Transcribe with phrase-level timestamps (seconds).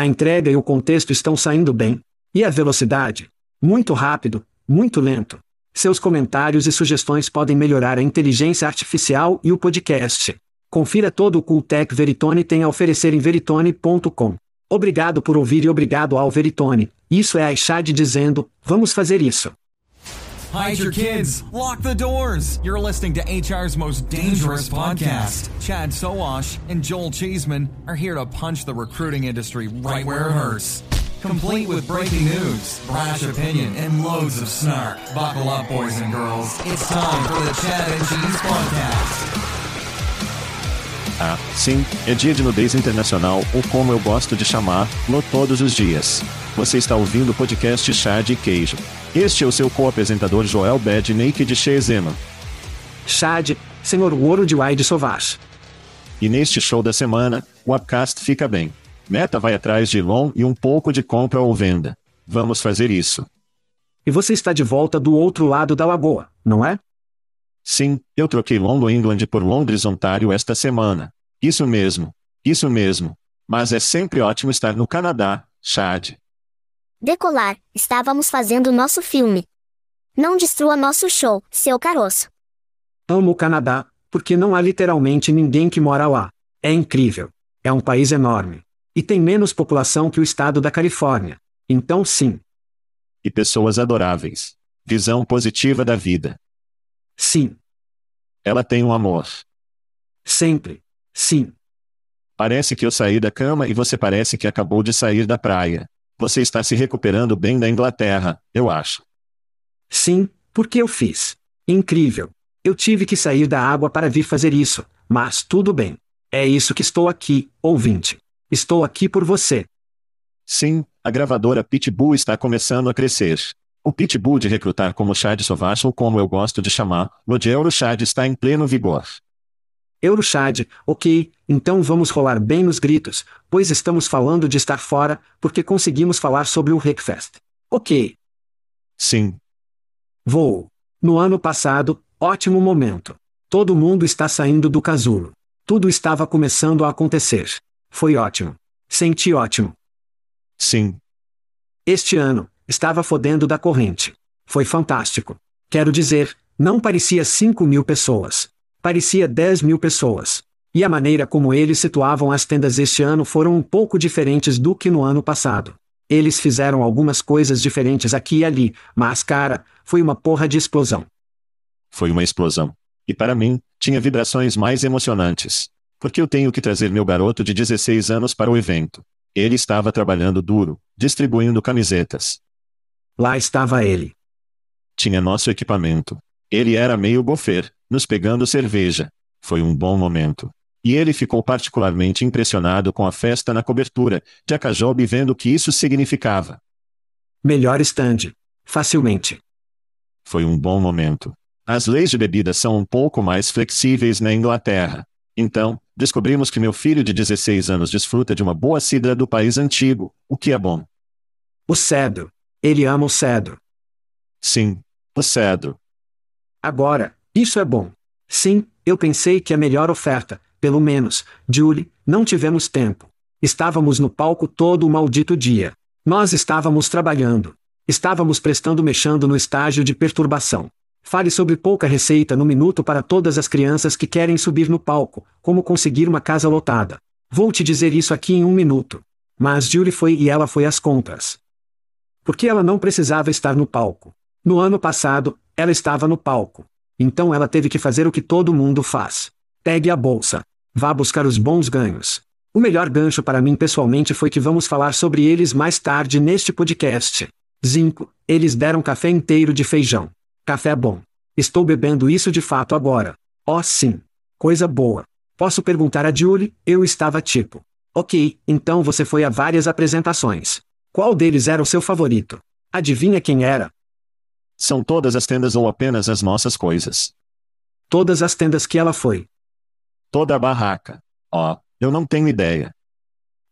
[0.00, 2.00] A entrega e o contexto estão saindo bem.
[2.34, 3.28] E a velocidade?
[3.60, 5.38] Muito rápido, muito lento.
[5.74, 10.34] Seus comentários e sugestões podem melhorar a inteligência artificial e o podcast.
[10.70, 14.36] Confira todo o Cooltech Veritone tem a oferecer em veritone.com.
[14.70, 16.90] Obrigado por ouvir e obrigado ao Veritone.
[17.10, 19.52] Isso é a Ishad dizendo, vamos fazer isso.
[20.52, 21.44] Hide your kids.
[21.52, 22.58] Lock the doors.
[22.64, 25.48] You're listening to HR's most dangerous podcast.
[25.64, 30.32] Chad Soash and Joel Cheeseman are here to punch the recruiting industry right where it
[30.32, 30.82] hurts.
[31.22, 34.98] Complete with breaking news, brash opinion, and loads of snark.
[35.14, 36.58] Buckle up, boys and girls.
[36.66, 39.50] It's time for the Chad and Cheese Podcast.
[41.22, 45.60] Ah, sim, é dia de nudez internacional, ou como eu gosto de chamar, no todos
[45.60, 46.22] os dias.
[46.60, 48.76] Você está ouvindo o podcast Chá de Queijo.
[49.16, 52.14] Este é o seu co-apresentador Joel Bad Naked Shezema.
[53.06, 55.38] Chad, senhor ouro de Wide Sauvage.
[56.20, 58.70] E neste show da semana, o Upcast fica bem.
[59.08, 61.96] Meta vai atrás de Elon e um pouco de compra ou venda.
[62.26, 63.24] Vamos fazer isso.
[64.04, 66.78] E você está de volta do outro lado da lagoa, não é?
[67.64, 71.10] Sim, eu troquei London England por Londres, Ontário esta semana.
[71.40, 72.14] Isso mesmo.
[72.44, 73.16] Isso mesmo.
[73.48, 76.19] Mas é sempre ótimo estar no Canadá, Chad.
[77.02, 79.46] Decolar, estávamos fazendo nosso filme.
[80.14, 82.28] Não destrua nosso show, seu caroço.
[83.08, 86.30] Amo o Canadá, porque não há literalmente ninguém que mora lá.
[86.62, 87.30] É incrível.
[87.64, 88.62] É um país enorme.
[88.94, 91.40] E tem menos população que o estado da Califórnia.
[91.66, 92.38] Então, sim.
[93.24, 94.54] E pessoas adoráveis.
[94.84, 96.38] Visão positiva da vida.
[97.16, 97.56] Sim.
[98.44, 99.26] Ela tem um amor.
[100.22, 100.82] Sempre.
[101.14, 101.50] Sim.
[102.36, 105.88] Parece que eu saí da cama e você parece que acabou de sair da praia.
[106.20, 109.02] Você está se recuperando bem da Inglaterra, eu acho.
[109.88, 111.34] Sim, porque eu fiz.
[111.66, 112.28] Incrível.
[112.62, 115.96] Eu tive que sair da água para vir fazer isso, mas tudo bem.
[116.30, 118.18] É isso que estou aqui, ouvinte.
[118.50, 119.64] Estou aqui por você.
[120.44, 123.40] Sim, a gravadora Pitbull está começando a crescer.
[123.82, 127.48] O Pitbull de recrutar como Chad Sovache ou como eu gosto de chamar, o de
[127.48, 129.04] Eurochad está em pleno vigor.
[130.02, 135.64] Eurochad, ok, então vamos rolar bem nos gritos, pois estamos falando de estar fora, porque
[135.64, 137.38] conseguimos falar sobre o Hackfest.
[137.68, 138.14] Ok.
[138.96, 139.36] Sim.
[140.24, 140.68] Vou.
[141.02, 143.16] No ano passado, ótimo momento.
[143.48, 145.32] Todo mundo está saindo do casulo.
[145.66, 147.56] Tudo estava começando a acontecer.
[147.90, 148.54] Foi ótimo.
[148.88, 149.72] Senti ótimo.
[150.56, 150.98] Sim.
[151.84, 154.12] Este ano, estava fodendo da corrente.
[154.46, 155.34] Foi fantástico.
[155.68, 158.48] Quero dizer, não parecia 5 mil pessoas.
[158.80, 160.44] Parecia 10 mil pessoas.
[160.72, 164.74] E a maneira como eles situavam as tendas este ano foram um pouco diferentes do
[164.74, 165.74] que no ano passado.
[166.08, 171.06] Eles fizeram algumas coisas diferentes aqui e ali, mas cara, foi uma porra de explosão.
[171.90, 172.72] Foi uma explosão.
[173.06, 175.68] E para mim, tinha vibrações mais emocionantes.
[175.98, 179.02] Porque eu tenho que trazer meu garoto de 16 anos para o evento.
[179.34, 182.40] Ele estava trabalhando duro, distribuindo camisetas.
[183.18, 184.12] Lá estava ele.
[184.96, 186.18] Tinha nosso equipamento.
[186.50, 189.08] Ele era meio gofer, nos pegando cerveja.
[189.42, 190.50] Foi um bom momento.
[190.82, 195.70] E ele ficou particularmente impressionado com a festa na cobertura, Akajob vendo o que isso
[195.70, 196.60] significava.
[197.44, 198.32] Melhor stand.
[198.64, 199.38] Facilmente.
[200.24, 201.32] Foi um bom momento.
[201.66, 205.06] As leis de bebida são um pouco mais flexíveis na Inglaterra.
[205.36, 209.56] Então, descobrimos que meu filho de 16 anos desfruta de uma boa cidra do país
[209.58, 210.84] antigo, o que é bom.
[211.66, 212.30] O cedro.
[212.62, 213.56] Ele ama o cedro.
[214.40, 214.80] Sim,
[215.16, 215.78] o cedro.
[216.62, 217.90] Agora, isso é bom.
[218.28, 223.08] Sim, eu pensei que a melhor oferta, pelo menos, Julie, não tivemos tempo.
[223.40, 225.72] Estávamos no palco todo o maldito dia.
[226.04, 227.54] Nós estávamos trabalhando.
[227.88, 230.70] Estávamos prestando mexendo no estágio de perturbação.
[231.02, 235.24] Fale sobre pouca receita no minuto para todas as crianças que querem subir no palco,
[235.40, 236.98] como conseguir uma casa lotada.
[237.30, 239.02] Vou te dizer isso aqui em um minuto.
[239.38, 241.38] Mas Julie foi e ela foi às compras.
[242.22, 244.14] Porque ela não precisava estar no palco.
[244.44, 246.66] No ano passado, ela estava no palco.
[246.98, 249.30] Então ela teve que fazer o que todo mundo faz.
[249.62, 250.40] Pegue a bolsa.
[250.74, 252.22] Vá buscar os bons ganhos.
[252.54, 256.50] O melhor gancho para mim pessoalmente foi que vamos falar sobre eles mais tarde neste
[256.50, 257.28] podcast.
[257.64, 260.10] Zinco, eles deram café inteiro de feijão.
[260.46, 261.02] Café bom.
[261.36, 263.14] Estou bebendo isso de fato agora.
[263.46, 264.00] Oh sim.
[264.38, 265.04] Coisa boa.
[265.36, 266.54] Posso perguntar a Julie?
[266.64, 267.60] Eu estava tipo.
[267.94, 270.62] Ok, então você foi a várias apresentações.
[270.90, 272.38] Qual deles era o seu favorito?
[272.72, 273.70] Adivinha quem era?
[274.56, 277.12] São todas as tendas ou apenas as nossas coisas?
[277.90, 279.26] Todas as tendas que ela foi.
[280.12, 281.00] Toda a barraca.
[281.32, 282.74] Oh, eu não tenho ideia.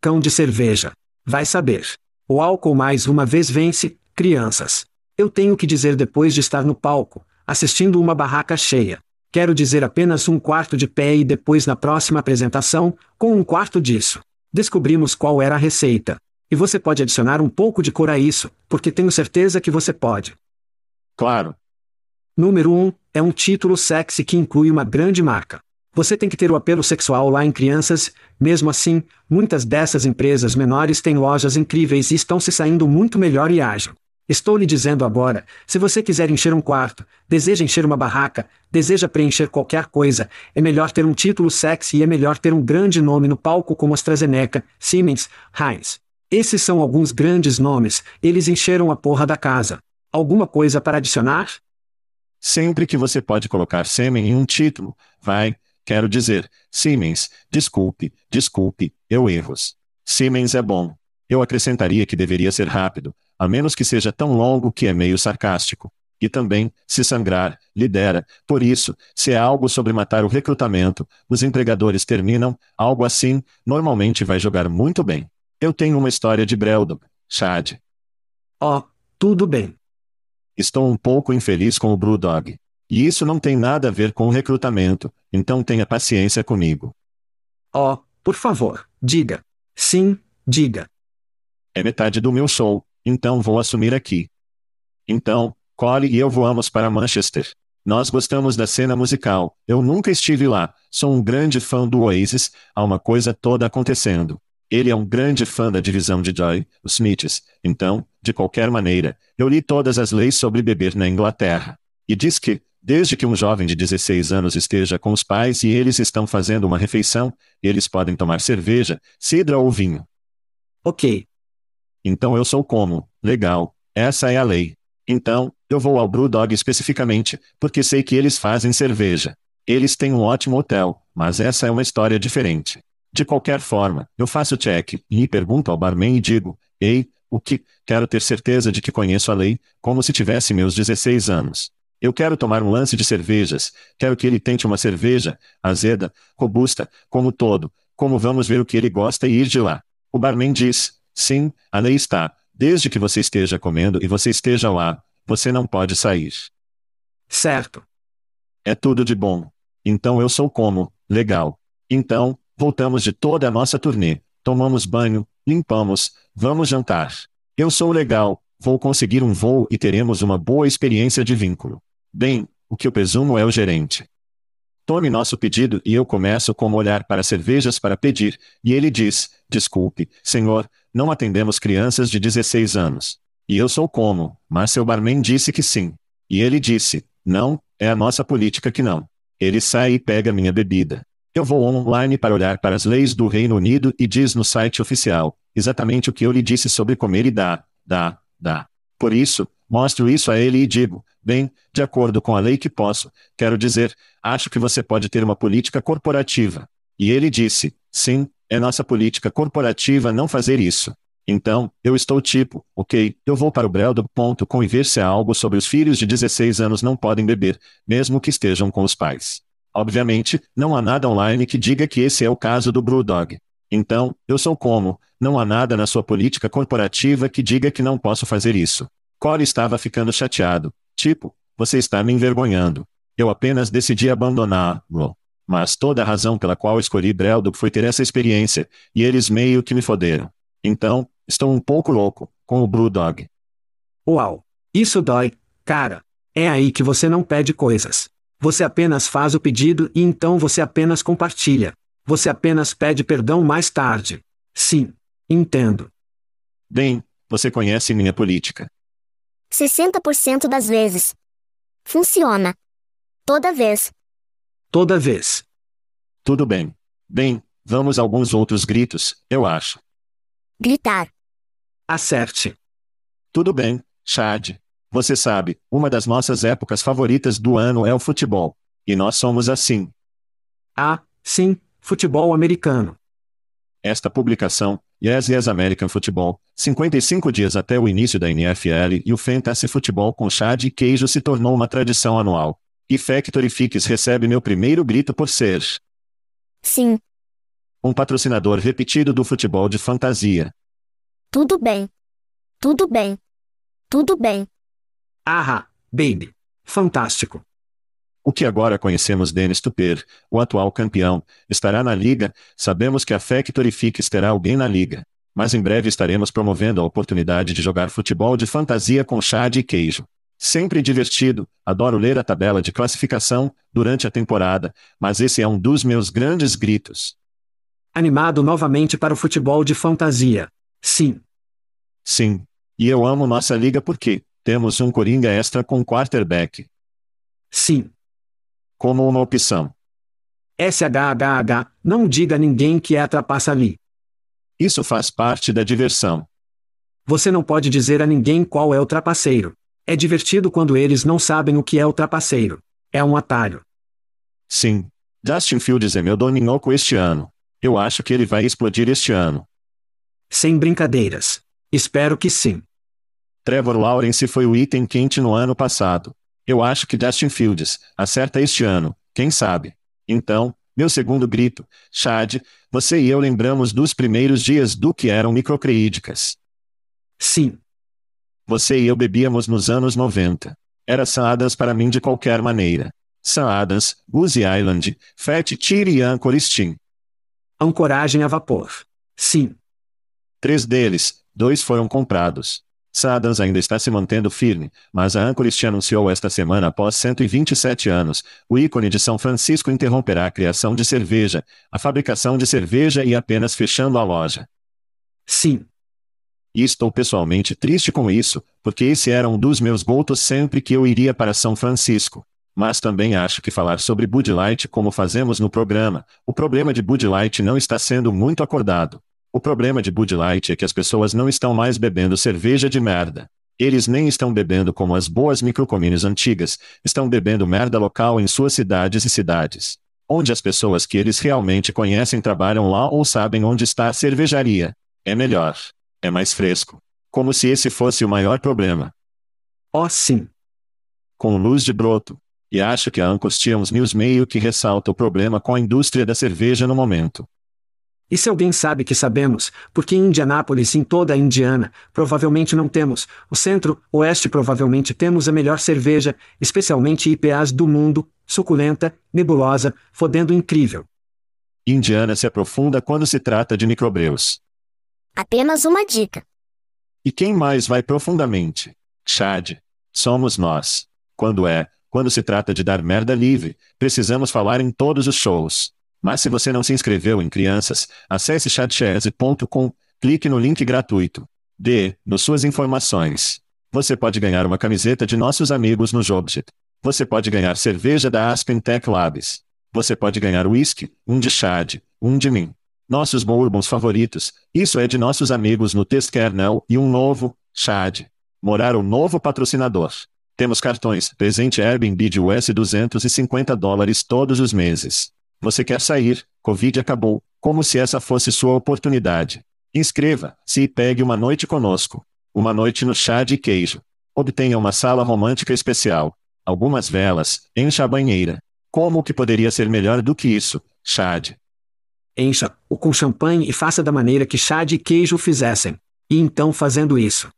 [0.01, 0.91] Cão de cerveja.
[1.25, 1.87] Vai saber.
[2.29, 4.85] O álcool mais uma vez vence, crianças.
[5.17, 8.99] Eu tenho que dizer depois de estar no palco, assistindo uma barraca cheia.
[9.31, 13.81] Quero dizer apenas um quarto de pé e depois na próxima apresentação, com um quarto
[13.81, 14.21] disso.
[14.53, 16.17] Descobrimos qual era a receita.
[16.51, 19.93] E você pode adicionar um pouco de cor a isso, porque tenho certeza que você
[19.93, 20.35] pode.
[21.17, 21.55] Claro.
[22.37, 25.61] Número 1 um, é um título sexy que inclui uma grande marca.
[25.99, 30.55] Você tem que ter o apelo sexual lá em crianças, mesmo assim, muitas dessas empresas
[30.55, 33.95] menores têm lojas incríveis e estão se saindo muito melhor e ágil.
[34.29, 39.09] Estou lhe dizendo agora, se você quiser encher um quarto, deseja encher uma barraca, deseja
[39.09, 43.03] preencher qualquer coisa, é melhor ter um título sexy e é melhor ter um grande
[43.03, 45.99] nome no palco como AstraZeneca, Siemens, Heinz.
[46.31, 49.81] Esses são alguns grandes nomes, eles encheram a porra da casa.
[50.13, 51.51] Alguma coisa para adicionar?
[52.39, 55.57] Sempre que você pode colocar sêmen em um título, vai,
[55.89, 59.75] quero dizer, Siemens, desculpe, desculpe, eu erros.
[60.05, 60.95] Siemens é bom.
[61.27, 65.17] Eu acrescentaria que deveria ser rápido, a menos que seja tão longo que é meio
[65.17, 65.91] sarcástico.
[66.21, 68.27] E também, se sangrar, lidera.
[68.47, 74.25] Por isso, se é algo sobre matar o recrutamento, os empregadores terminam, algo assim, normalmente
[74.25, 75.27] vai jogar muito bem.
[75.59, 77.79] Eu tenho uma história de Breldon, Chad.
[78.63, 78.83] Oh,
[79.19, 79.75] tudo bem.
[80.55, 82.59] Estou um pouco infeliz com o Brewdog.
[82.91, 86.95] E isso não tem nada a ver com o recrutamento, então tenha paciência comigo.
[87.75, 89.45] Oh, por favor, diga.
[89.77, 90.89] Sim, diga.
[91.75, 94.29] É metade do meu show, então vou assumir aqui.
[95.07, 97.53] Então, Cole e eu voamos para Manchester.
[97.85, 99.57] Nós gostamos da cena musical.
[99.67, 100.75] Eu nunca estive lá.
[100.91, 102.51] Sou um grande fã do Oasis.
[102.75, 104.41] Há uma coisa toda acontecendo.
[104.71, 107.43] Ele é um grande fã da divisão de Joy, os Smiths.
[107.65, 111.79] Então, de qualquer maneira, eu li todas as leis sobre beber na Inglaterra.
[112.07, 115.69] E diz que, desde que um jovem de 16 anos esteja com os pais e
[115.69, 117.33] eles estão fazendo uma refeição,
[117.63, 120.07] eles podem tomar cerveja, cidra ou vinho.
[120.85, 121.27] Ok,
[122.05, 124.75] então eu sou como, legal, essa é a lei.
[125.07, 129.37] Então, eu vou ao Brewdog especificamente, porque sei que eles fazem cerveja.
[129.67, 132.81] Eles têm um ótimo hotel, mas essa é uma história diferente.
[133.13, 137.63] De qualquer forma, eu faço check e pergunto ao barman e digo: Ei, o que?
[137.87, 141.71] Quero ter certeza de que conheço a lei, como se tivesse meus 16 anos.
[142.01, 146.89] Eu quero tomar um lance de cervejas, quero que ele tente uma cerveja, azeda, robusta,
[147.11, 149.83] como todo, como vamos ver o que ele gosta e ir de lá.
[150.13, 152.33] O barman diz: Sim, a lei está.
[152.55, 156.33] Desde que você esteja comendo e você esteja lá, você não pode sair.
[157.29, 157.83] Certo.
[158.65, 159.51] É tudo de bom.
[159.85, 161.59] Então eu sou como, legal.
[161.91, 164.21] Então, voltamos de toda a nossa turnê.
[164.43, 167.13] Tomamos banho, limpamos, vamos jantar.
[167.57, 171.83] Eu sou legal, vou conseguir um voo e teremos uma boa experiência de vínculo.
[172.13, 174.09] Bem, o que eu presumo é o gerente.
[174.87, 179.31] Tome nosso pedido e eu começo como olhar para cervejas para pedir, e ele diz:
[179.49, 183.19] Desculpe, senhor, não atendemos crianças de 16 anos.
[183.49, 185.95] E eu sou como, mas seu barman disse que sim.
[186.29, 189.07] E ele disse: Não, é a nossa política que não.
[189.39, 191.07] Ele sai e pega minha bebida.
[191.35, 194.83] Eu vou online para olhar para as leis do Reino Unido e diz no site
[194.83, 198.69] oficial exatamente o que eu lhe disse sobre comer e dar, dá, dá.
[198.99, 202.71] Por isso, mostro isso a ele e digo: Bem, de acordo com a lei que
[202.71, 206.67] posso, quero dizer, acho que você pode ter uma política corporativa.
[206.99, 210.91] E ele disse: Sim, é nossa política corporativa não fazer isso.
[211.29, 215.35] Então, eu estou tipo, ok, eu vou para o Breldo.com e ver se há algo
[215.35, 219.43] sobre os filhos de 16 anos não podem beber, mesmo que estejam com os pais.
[219.75, 223.39] Obviamente, não há nada online que diga que esse é o caso do Brewdog.
[223.71, 227.99] Então, eu sou como, não há nada na sua política corporativa que diga que não
[227.99, 228.89] posso fazer isso.
[229.19, 230.73] Corey estava ficando chateado.
[230.99, 232.85] Tipo, você está me envergonhando.
[233.17, 235.17] Eu apenas decidi abandoná-lo.
[235.47, 239.63] Mas toda a razão pela qual escolhi Brelduk foi ter essa experiência, e eles meio
[239.63, 240.29] que me foderam.
[240.63, 243.29] Então, estou um pouco louco, com o Brewdog.
[244.07, 244.45] Uau!
[244.75, 245.33] Isso dói,
[245.65, 246.03] cara.
[246.35, 248.11] É aí que você não pede coisas.
[248.41, 251.75] Você apenas faz o pedido e então você apenas compartilha.
[252.05, 254.21] Você apenas pede perdão mais tarde.
[254.53, 254.93] Sim.
[255.31, 255.91] Entendo.
[256.69, 258.69] Bem, você conhece minha política.
[259.51, 261.15] 60% das vezes.
[261.85, 262.55] Funciona.
[263.25, 263.91] Toda vez.
[264.71, 265.45] Toda vez.
[266.23, 266.75] Tudo bem.
[267.09, 269.81] Bem, vamos a alguns outros gritos, eu acho.
[270.61, 271.09] Gritar.
[271.87, 272.55] Acerte.
[273.33, 274.59] Tudo bem, Chad.
[274.91, 278.57] Você sabe, uma das nossas épocas favoritas do ano é o futebol.
[278.87, 279.93] E nós somos assim.
[280.77, 282.99] Ah, sim, futebol americano.
[283.83, 289.17] Esta publicação, Yes Yes American Football, 55 dias até o início da NFL e o
[289.17, 292.61] Fantasy Futebol com Chad e queijo se tornou uma tradição anual.
[292.91, 295.63] E Factory Fix recebe meu primeiro grito por ser
[296.63, 296.99] Sim.
[297.85, 300.53] um patrocinador repetido do futebol de fantasia.
[301.31, 301.89] Tudo bem.
[302.59, 303.17] Tudo bem.
[303.89, 304.47] Tudo bem.
[305.25, 306.35] Ah, baby.
[306.65, 307.43] Fantástico.
[308.29, 313.19] O que agora conhecemos Dennis Tupper, o atual campeão, estará na liga, sabemos que a
[313.19, 315.03] Factory Fix terá alguém na liga.
[315.35, 319.63] Mas em breve estaremos promovendo a oportunidade de jogar futebol de fantasia com chá de
[319.63, 320.05] queijo.
[320.37, 325.59] Sempre divertido, adoro ler a tabela de classificação durante a temporada, mas esse é um
[325.59, 327.17] dos meus grandes gritos.
[327.95, 330.51] Animado novamente para o futebol de fantasia.
[330.83, 331.19] Sim.
[332.05, 332.43] Sim.
[332.79, 336.67] E eu amo nossa liga porque temos um coringa extra com quarterback.
[337.51, 337.91] Sim.
[338.79, 339.75] Como uma opção.
[340.61, 343.77] SHHH, não diga a ninguém que é a trapaça ali.
[344.59, 346.27] Isso faz parte da diversão.
[347.05, 349.53] Você não pode dizer a ninguém qual é o trapaceiro.
[349.87, 352.61] É divertido quando eles não sabem o que é o trapaceiro.
[352.93, 353.63] É um atalho.
[354.49, 354.87] Sim.
[355.25, 357.29] Justin Fields é meu doninhoco este ano.
[357.61, 359.45] Eu acho que ele vai explodir este ano.
[360.31, 361.41] Sem brincadeiras.
[361.73, 362.63] Espero que sim.
[363.43, 366.15] Trevor Lawrence foi o item quente no ano passado.
[366.49, 369.77] Eu acho que Justin Fields acerta este ano, quem sabe.
[370.09, 371.63] Então, meu segundo grito,
[371.93, 372.41] Chad,
[372.73, 376.39] você e eu lembramos dos primeiros dias do que eram microcreídicas.
[377.19, 377.59] Sim.
[378.47, 380.57] Você e eu bebíamos nos anos 90.
[380.87, 382.91] Era Saadas para mim de qualquer maneira.
[383.23, 386.77] Saadas, Goose Island, Fat Tire e Anchor Steam.
[387.61, 388.73] Ancoragem a vapor.
[389.15, 389.55] Sim.
[390.41, 392.63] Três deles, dois foram comprados.
[392.93, 398.25] Sadans ainda está se mantendo firme, mas a Anchorist anunciou esta semana após 127 anos,
[398.49, 403.15] o ícone de São Francisco interromperá a criação de cerveja, a fabricação de cerveja e
[403.15, 404.49] apenas fechando a loja.
[405.27, 405.65] Sim.
[406.55, 410.75] E estou pessoalmente triste com isso, porque esse era um dos meus gotos sempre que
[410.75, 412.27] eu iria para São Francisco.
[412.57, 416.83] Mas também acho que falar sobre Bud Light como fazemos no programa, o problema de
[416.83, 419.01] Bud Light não está sendo muito acordado.
[419.31, 422.81] O problema de Bud Light é que as pessoas não estão mais bebendo cerveja de
[422.81, 423.29] merda.
[423.59, 428.55] Eles nem estão bebendo como as boas microcomines antigas, estão bebendo merda local em suas
[428.55, 429.77] cidades e cidades.
[430.09, 434.75] Onde as pessoas que eles realmente conhecem trabalham lá ou sabem onde está a cervejaria.
[435.05, 435.59] É melhor.
[436.01, 436.79] É mais fresco.
[437.11, 438.95] Como se esse fosse o maior problema.
[439.71, 440.27] Oh, sim.
[441.19, 442.19] Com luz de broto.
[442.51, 446.15] E acho que a Ancostians News meio que ressalta o problema com a indústria da
[446.15, 447.29] cerveja no momento.
[448.11, 452.57] E se alguém sabe que sabemos, porque em Indianápolis e em toda a Indiana, provavelmente
[452.57, 459.75] não temos, o centro-oeste provavelmente temos a melhor cerveja, especialmente IPAs do mundo, suculenta, nebulosa,
[459.93, 460.85] fodendo incrível.
[461.67, 464.41] Indiana se aprofunda quando se trata de microbreus.
[465.15, 466.25] Apenas uma dica.
[467.05, 468.75] E quem mais vai profundamente?
[469.07, 469.59] Chad.
[469.93, 470.87] Somos nós.
[471.17, 475.73] Quando é, quando se trata de dar merda livre, precisamos falar em todos os shows.
[476.03, 481.29] Mas se você não se inscreveu em crianças, acesse chatchese.com, clique no link gratuito.
[481.59, 483.41] Dê, nos suas informações.
[483.73, 486.47] Você pode ganhar uma camiseta de nossos amigos no Jobjet.
[486.83, 489.43] Você pode ganhar cerveja da Aspen Tech Labs.
[489.73, 492.55] Você pode ganhar whisky, um de Chad, um de mim.
[492.89, 498.07] Nossos bourbons favoritos, isso é de nossos amigos no Test Kernel e um novo, Chad.
[498.41, 499.93] Morar o novo patrocinador.
[500.37, 505.13] Temos cartões, presente Airbnb de US 250 dólares todos os meses.
[505.41, 509.41] Você quer sair, Covid acabou, como se essa fosse sua oportunidade.
[509.75, 512.05] Inscreva-se e pegue uma noite conosco.
[512.35, 513.81] Uma noite no chá de queijo.
[514.15, 516.17] Obtenha uma sala romântica especial.
[516.45, 518.43] Algumas velas, encha a banheira.
[518.71, 521.33] Como que poderia ser melhor do que isso, Chad?
[522.17, 525.79] Encha-o com champanhe e faça da maneira que Chad e queijo fizessem.
[526.11, 527.29] E então fazendo isso.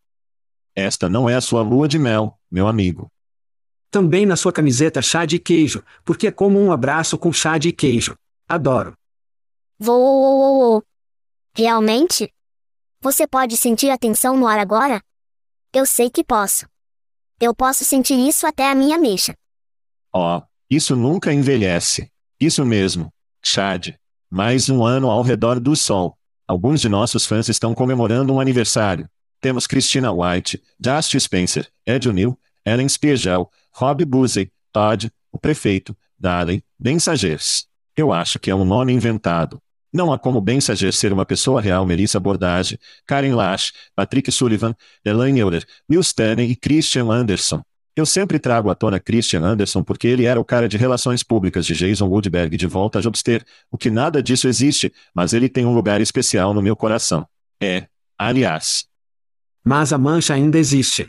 [0.75, 3.11] Esta não é a sua lua de mel, meu amigo.
[3.91, 7.73] Também na sua camiseta chá de queijo, porque é como um abraço com chá de
[7.73, 8.17] queijo.
[8.49, 8.95] Adoro.
[9.79, 10.83] Vou.
[11.55, 12.33] Realmente?
[13.01, 15.03] Você pode sentir a tensão no ar agora?
[15.73, 16.67] Eu sei que posso.
[17.41, 19.35] Eu posso sentir isso até a minha mecha.
[20.15, 22.11] Oh, isso nunca envelhece.
[22.39, 23.13] Isso mesmo.
[23.43, 23.95] Chad.
[24.31, 26.17] Mais um ano ao redor do sol.
[26.47, 29.09] Alguns de nossos fãs estão comemorando um aniversário.
[29.41, 36.63] Temos Christina White, Dusty Spencer, Ed O'Neill, Ellen Spiegel, Rob Buzey, Todd, o prefeito, Darley,
[36.79, 37.67] Ben Sagers.
[37.97, 39.59] Eu acho que é um nome inventado.
[39.91, 44.77] Não há como Ben Sager ser uma pessoa real Melissa Bordage, Karen Lash, Patrick Sullivan,
[45.03, 47.63] Elaine Euler, Will Stanley e Christian Anderson.
[47.97, 51.65] Eu sempre trago à tona Christian Anderson porque ele era o cara de relações públicas
[51.65, 55.65] de Jason Woodberg de volta a Jobster, o que nada disso existe, mas ele tem
[55.65, 57.27] um lugar especial no meu coração.
[57.59, 57.87] É,
[58.19, 58.85] aliás.
[59.65, 61.09] Mas a mancha ainda existe.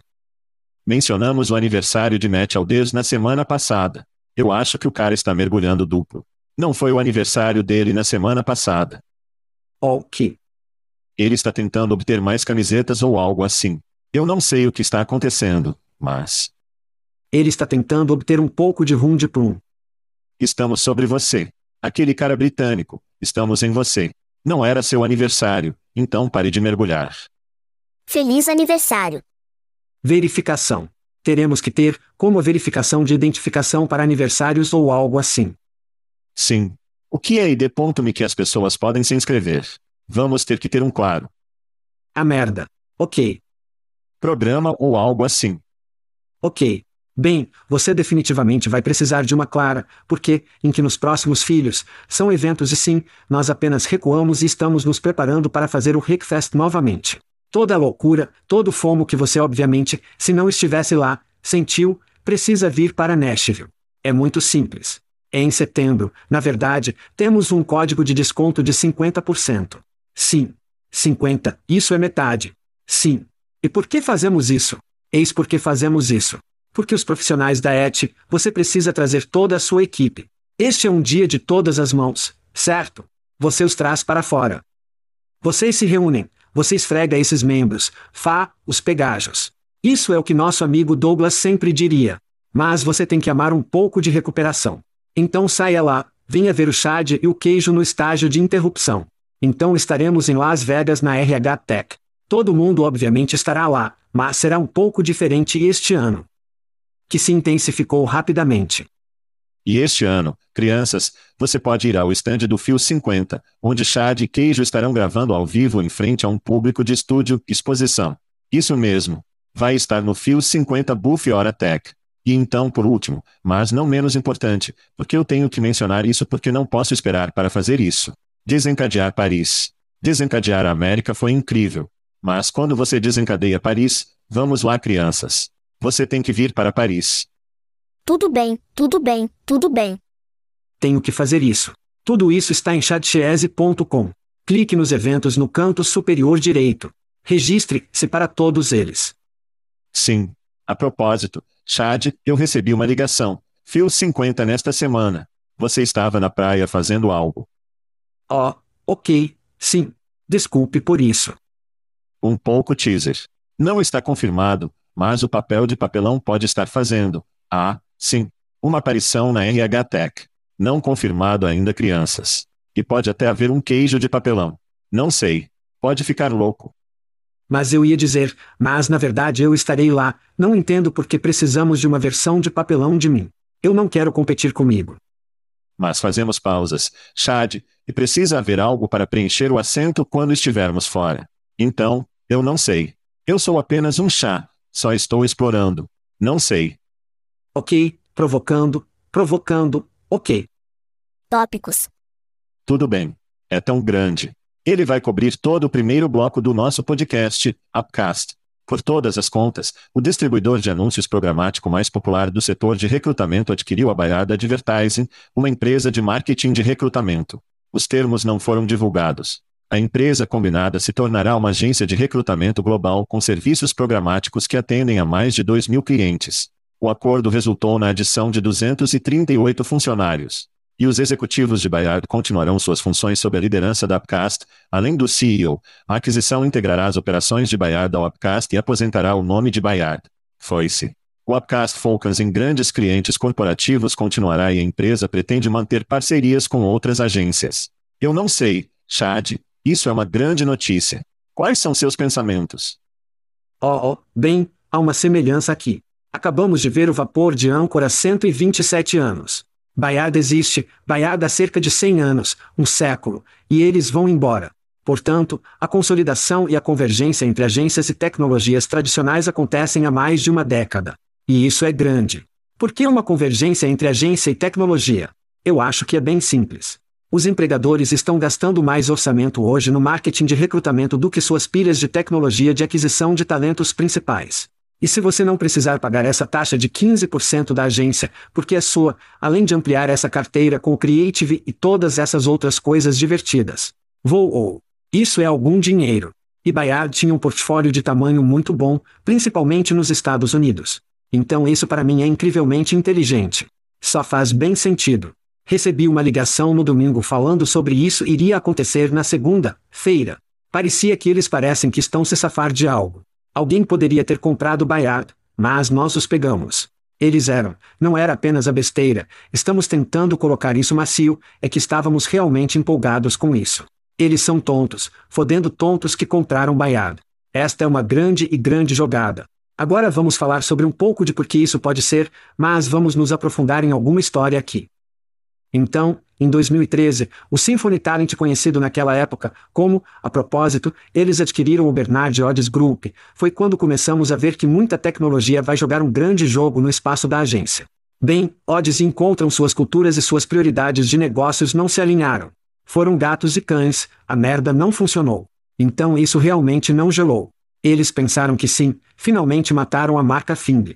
[0.92, 4.06] Mencionamos o aniversário de Matt Aldez na semana passada.
[4.36, 6.26] Eu acho que o cara está mergulhando duplo.
[6.58, 9.02] Não foi o aniversário dele na semana passada.
[9.80, 10.38] Ok.
[11.18, 13.80] Ele está tentando obter mais camisetas ou algo assim.
[14.12, 16.52] Eu não sei o que está acontecendo, mas.
[17.32, 19.58] Ele está tentando obter um pouco de rum de plum.
[20.42, 21.54] Estamos sobre você.
[21.82, 23.02] Aquele cara britânico.
[23.22, 24.12] Estamos em você.
[24.44, 27.16] Não era seu aniversário, então pare de mergulhar.
[28.06, 29.24] Feliz aniversário.
[30.04, 30.90] Verificação.
[31.22, 35.54] Teremos que ter, como a verificação de identificação para aniversários ou algo assim.
[36.34, 36.74] Sim.
[37.10, 39.68] O que é ID.me que as pessoas podem se inscrever?
[40.08, 41.30] Vamos ter que ter um claro.
[42.16, 42.66] A merda.
[42.98, 43.40] Ok.
[44.20, 45.60] Programa ou algo assim.
[46.42, 46.84] Ok.
[47.16, 52.32] Bem, você definitivamente vai precisar de uma clara, porque, em que nos próximos filhos, são
[52.32, 57.20] eventos e sim, nós apenas recuamos e estamos nos preparando para fazer o Rickfest novamente.
[57.52, 62.70] Toda a loucura, todo o fomo que você obviamente, se não estivesse lá, sentiu, precisa
[62.70, 63.68] vir para Nashville.
[64.02, 65.02] É muito simples.
[65.34, 69.80] Em setembro, na verdade, temos um código de desconto de 50%.
[70.16, 70.54] Sim.
[70.90, 72.54] 50, isso é metade.
[72.86, 73.26] Sim.
[73.64, 74.78] E por que fazemos isso?
[75.12, 76.40] Eis por que fazemos isso.
[76.74, 80.26] Porque os profissionais da ET, você precisa trazer toda a sua equipe.
[80.58, 83.04] Este é um dia de todas as mãos, certo?
[83.40, 84.62] Você os traz para fora.
[85.42, 89.52] Vocês se reúnem, você esfrega esses membros, fá, os pegajos.
[89.84, 92.18] Isso é o que nosso amigo Douglas sempre diria.
[92.54, 94.80] Mas você tem que amar um pouco de recuperação.
[95.16, 99.06] Então saia lá, venha ver o Chad e o queijo no estágio de interrupção.
[99.42, 101.96] Então estaremos em Las Vegas na RH Tech.
[102.30, 106.26] Todo mundo obviamente estará lá, mas será um pouco diferente este ano.
[107.10, 108.86] Que se intensificou rapidamente.
[109.66, 114.28] E este ano, crianças, você pode ir ao estande do Fio 50, onde Chad e
[114.28, 118.18] Queijo estarão gravando ao vivo em frente a um público de estúdio exposição.
[118.52, 119.24] Isso mesmo.
[119.54, 121.92] Vai estar no Fio 50 Buff Hora Tech.
[122.26, 126.52] E então, por último, mas não menos importante, porque eu tenho que mencionar isso porque
[126.52, 128.14] não posso esperar para fazer isso.
[128.46, 129.72] Desencadear Paris.
[130.02, 131.90] Desencadear a América foi incrível.
[132.22, 135.50] Mas quando você desencadeia Paris, vamos lá, crianças.
[135.80, 137.26] Você tem que vir para Paris.
[138.04, 140.00] Tudo bem, tudo bem, tudo bem.
[140.80, 141.74] Tenho que fazer isso.
[142.04, 144.12] Tudo isso está em chatchese.com.
[144.46, 146.92] Clique nos eventos no canto superior direito.
[147.24, 149.14] Registre-se para todos eles.
[149.94, 150.32] Sim.
[150.66, 153.42] A propósito, Chad, eu recebi uma ligação.
[153.64, 155.28] Fio 50 nesta semana.
[155.58, 157.48] Você estava na praia fazendo algo.
[158.30, 158.54] Oh,
[158.88, 159.94] ok, sim.
[160.28, 161.36] Desculpe por isso.
[162.24, 163.18] Um pouco teaser.
[163.60, 167.24] Não está confirmado, mas o papel de papelão pode estar fazendo.
[167.50, 168.28] Ah, sim.
[168.62, 170.26] Uma aparição na RH Tech.
[170.58, 172.46] Não confirmado ainda crianças.
[172.76, 174.58] E pode até haver um queijo de papelão.
[174.92, 175.48] Não sei.
[175.80, 176.74] Pode ficar louco.
[177.48, 181.80] Mas eu ia dizer, mas na verdade eu estarei lá, não entendo por que precisamos
[181.80, 183.30] de uma versão de papelão de mim.
[183.62, 184.96] Eu não quero competir comigo.
[185.78, 187.56] Mas fazemos pausas, Chad,
[187.88, 191.28] e precisa haver algo para preencher o assento quando estivermos fora.
[191.58, 192.94] Então, eu não sei.
[193.28, 195.90] Eu sou apenas um chá, só estou explorando.
[196.20, 196.78] Não sei.
[197.54, 200.46] Ok, provocando, provocando, ok.
[201.30, 201.90] Tópicos.
[202.66, 203.14] Tudo bem.
[203.50, 204.32] É tão grande.
[204.66, 208.36] Ele vai cobrir todo o primeiro bloco do nosso podcast, Upcast.
[208.66, 213.52] Por todas as contas, o distribuidor de anúncios programático mais popular do setor de recrutamento
[213.52, 217.42] adquiriu a Bayard Advertising, uma empresa de marketing de recrutamento.
[217.74, 219.42] Os termos não foram divulgados.
[219.70, 225.00] A empresa combinada se tornará uma agência de recrutamento global com serviços programáticos que atendem
[225.00, 226.51] a mais de 2 mil clientes.
[226.84, 232.80] O acordo resultou na adição de 238 funcionários e os executivos de Bayard continuarão suas
[232.80, 235.62] funções sob a liderança da Upcast, além do CEO.
[235.88, 240.02] A aquisição integrará as operações de Bayard ao Upcast e aposentará o nome de Bayard.
[240.40, 240.96] Foi-se.
[241.24, 246.64] O Upcast foca em grandes clientes corporativos continuará e a empresa pretende manter parcerias com
[246.64, 247.70] outras agências.
[248.02, 251.06] Eu não sei, Chad, isso é uma grande notícia.
[251.36, 252.80] Quais são seus pensamentos?
[253.62, 255.84] Oh, oh, bem, há uma semelhança aqui.
[256.14, 259.46] Acabamos de ver o vapor de âncora há 127 anos.
[259.74, 264.52] Bayard existe, Bayard há cerca de 100 anos, um século, e eles vão embora.
[264.84, 270.30] Portanto, a consolidação e a convergência entre agências e tecnologias tradicionais acontecem há mais de
[270.30, 270.96] uma década.
[271.26, 272.26] E isso é grande.
[272.58, 275.10] Por que uma convergência entre agência e tecnologia?
[275.46, 276.78] Eu acho que é bem simples.
[277.10, 281.80] Os empregadores estão gastando mais orçamento hoje no marketing de recrutamento do que suas pilhas
[281.80, 284.50] de tecnologia de aquisição de talentos principais.
[284.82, 288.98] E se você não precisar pagar essa taxa de 15% da agência, porque é sua,
[289.20, 293.74] além de ampliar essa carteira com o Creative e todas essas outras coisas divertidas.
[294.04, 294.62] Vou ou.
[294.92, 296.12] Isso é algum dinheiro.
[296.44, 300.82] E Bayard tinha um portfólio de tamanho muito bom, principalmente nos Estados Unidos.
[301.14, 303.46] Então isso para mim é incrivelmente inteligente.
[303.80, 305.12] Só faz bem sentido.
[305.46, 310.18] Recebi uma ligação no domingo falando sobre isso iria acontecer na segunda-feira.
[310.52, 313.04] Parecia que eles parecem que estão se safar de algo.
[313.34, 316.68] Alguém poderia ter comprado Bayard, mas nós os pegamos.
[317.00, 322.06] Eles eram, não era apenas a besteira, estamos tentando colocar isso macio, é que estávamos
[322.06, 323.66] realmente empolgados com isso.
[323.98, 327.00] Eles são tontos, fodendo tontos que compraram Bayard.
[327.34, 329.26] Esta é uma grande e grande jogada.
[329.58, 333.14] Agora vamos falar sobre um pouco de por que isso pode ser, mas vamos nos
[333.14, 334.68] aprofundar em alguma história aqui.
[335.54, 341.72] Então, em 2013, o Symphony Talent conhecido naquela época como, a propósito, eles adquiriram o
[341.72, 342.86] Bernard Odds Group,
[343.16, 347.08] foi quando começamos a ver que muita tecnologia vai jogar um grande jogo no espaço
[347.08, 347.66] da agência.
[348.00, 352.32] Bem, Odds encontram suas culturas e suas prioridades de negócios não se alinharam.
[352.66, 355.26] Foram gatos e cães, a merda não funcionou.
[355.58, 357.30] Então isso realmente não gelou.
[357.64, 360.76] Eles pensaram que sim, finalmente mataram a marca Find.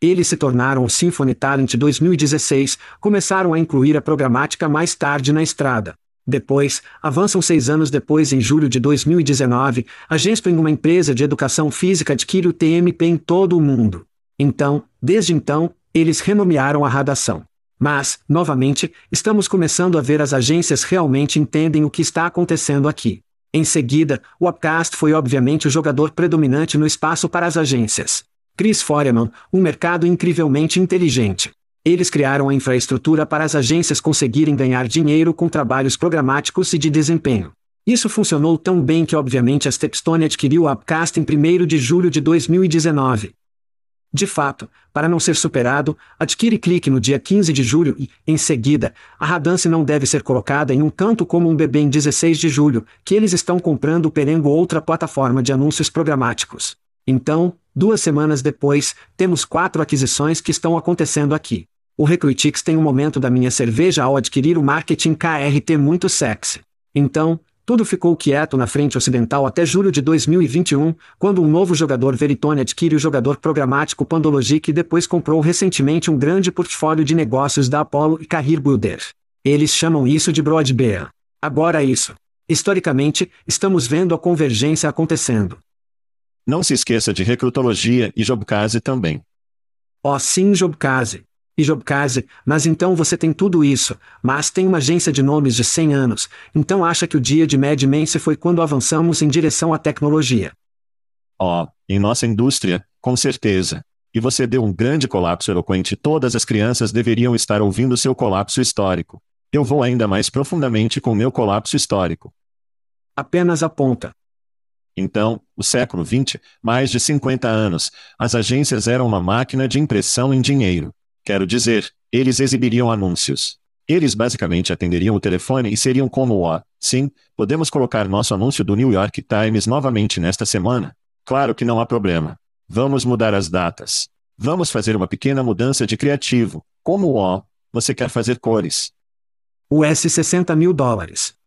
[0.00, 5.42] Eles se tornaram o Symphony Talent 2016, começaram a incluir a programática mais tarde na
[5.42, 5.94] estrada.
[6.24, 11.68] Depois, avançam seis anos depois, em julho de 2019, a Genspring, uma empresa de educação
[11.68, 14.06] física, adquire o TMP em todo o mundo.
[14.38, 17.42] Então, desde então, eles renomearam a radação.
[17.76, 23.20] Mas, novamente, estamos começando a ver as agências realmente entendem o que está acontecendo aqui.
[23.52, 28.27] Em seguida, o Upcast foi obviamente o jogador predominante no espaço para as agências.
[28.58, 31.52] Chris Foreman, um mercado incrivelmente inteligente.
[31.84, 36.90] Eles criaram a infraestrutura para as agências conseguirem ganhar dinheiro com trabalhos programáticos e de
[36.90, 37.52] desempenho.
[37.86, 42.10] Isso funcionou tão bem que obviamente a Stepstone adquiriu a Upcast em 1 de julho
[42.10, 43.30] de 2019.
[44.12, 48.36] De fato, para não ser superado, adquire clique no dia 15 de julho e, em
[48.36, 52.36] seguida, a Radance não deve ser colocada em um canto como um bebê em 16
[52.36, 56.76] de julho, que eles estão comprando o Perengo outra plataforma de anúncios programáticos.
[57.06, 61.66] Então, duas semanas depois, temos quatro aquisições que estão acontecendo aqui.
[61.96, 66.60] O Recruitix tem um momento da minha cerveja ao adquirir o marketing KRT muito sexy.
[66.92, 72.16] Então, tudo ficou quieto na frente ocidental até julho de 2021, quando um novo jogador
[72.16, 77.68] Veritone adquire o jogador programático Pandologic e depois comprou recentemente um grande portfólio de negócios
[77.68, 79.00] da Apollo e Career Builder.
[79.44, 81.10] Eles chamam isso de Broadbear.
[81.40, 82.14] Agora isso.
[82.48, 85.58] Historicamente, estamos vendo a convergência acontecendo.
[86.48, 89.20] Não se esqueça de recrutologia e Jobcase também.
[90.02, 91.24] Oh sim, Jobcase.
[91.58, 95.62] E Jobcase, mas então você tem tudo isso, mas tem uma agência de nomes de
[95.62, 99.28] 100 anos, então acha que o dia de Mad Men se foi quando avançamos em
[99.28, 100.52] direção à tecnologia.
[101.38, 103.84] Oh, em nossa indústria, com certeza.
[104.14, 105.96] E você deu um grande colapso eloquente.
[105.96, 109.20] Todas as crianças deveriam estar ouvindo seu colapso histórico.
[109.52, 112.32] Eu vou ainda mais profundamente com meu colapso histórico.
[113.14, 114.14] Apenas aponta.
[114.98, 120.34] Então, o século XX, mais de 50 anos, as agências eram uma máquina de impressão
[120.34, 120.92] em dinheiro.
[121.24, 123.58] Quero dizer, eles exibiriam anúncios.
[123.86, 128.76] Eles basicamente atenderiam o telefone e seriam como o sim, podemos colocar nosso anúncio do
[128.76, 130.94] New York Times novamente nesta semana?
[131.24, 132.38] Claro que não há problema.
[132.68, 134.08] Vamos mudar as datas.
[134.36, 136.64] Vamos fazer uma pequena mudança de criativo.
[136.82, 138.92] Como o você quer fazer cores.
[139.70, 141.37] US 60 mil dólares.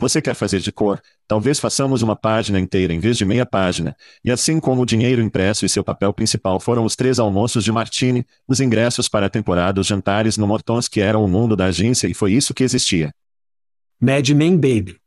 [0.00, 1.02] Você quer fazer de cor?
[1.26, 3.96] Talvez façamos uma página inteira em vez de meia página.
[4.24, 7.72] E assim como o dinheiro impresso e seu papel principal foram os três almoços de
[7.72, 11.64] Martini, os ingressos para a temporada, os jantares no Mortons que eram o mundo da
[11.64, 13.12] agência e foi isso que existia.
[14.00, 15.00] Mad Men Baby.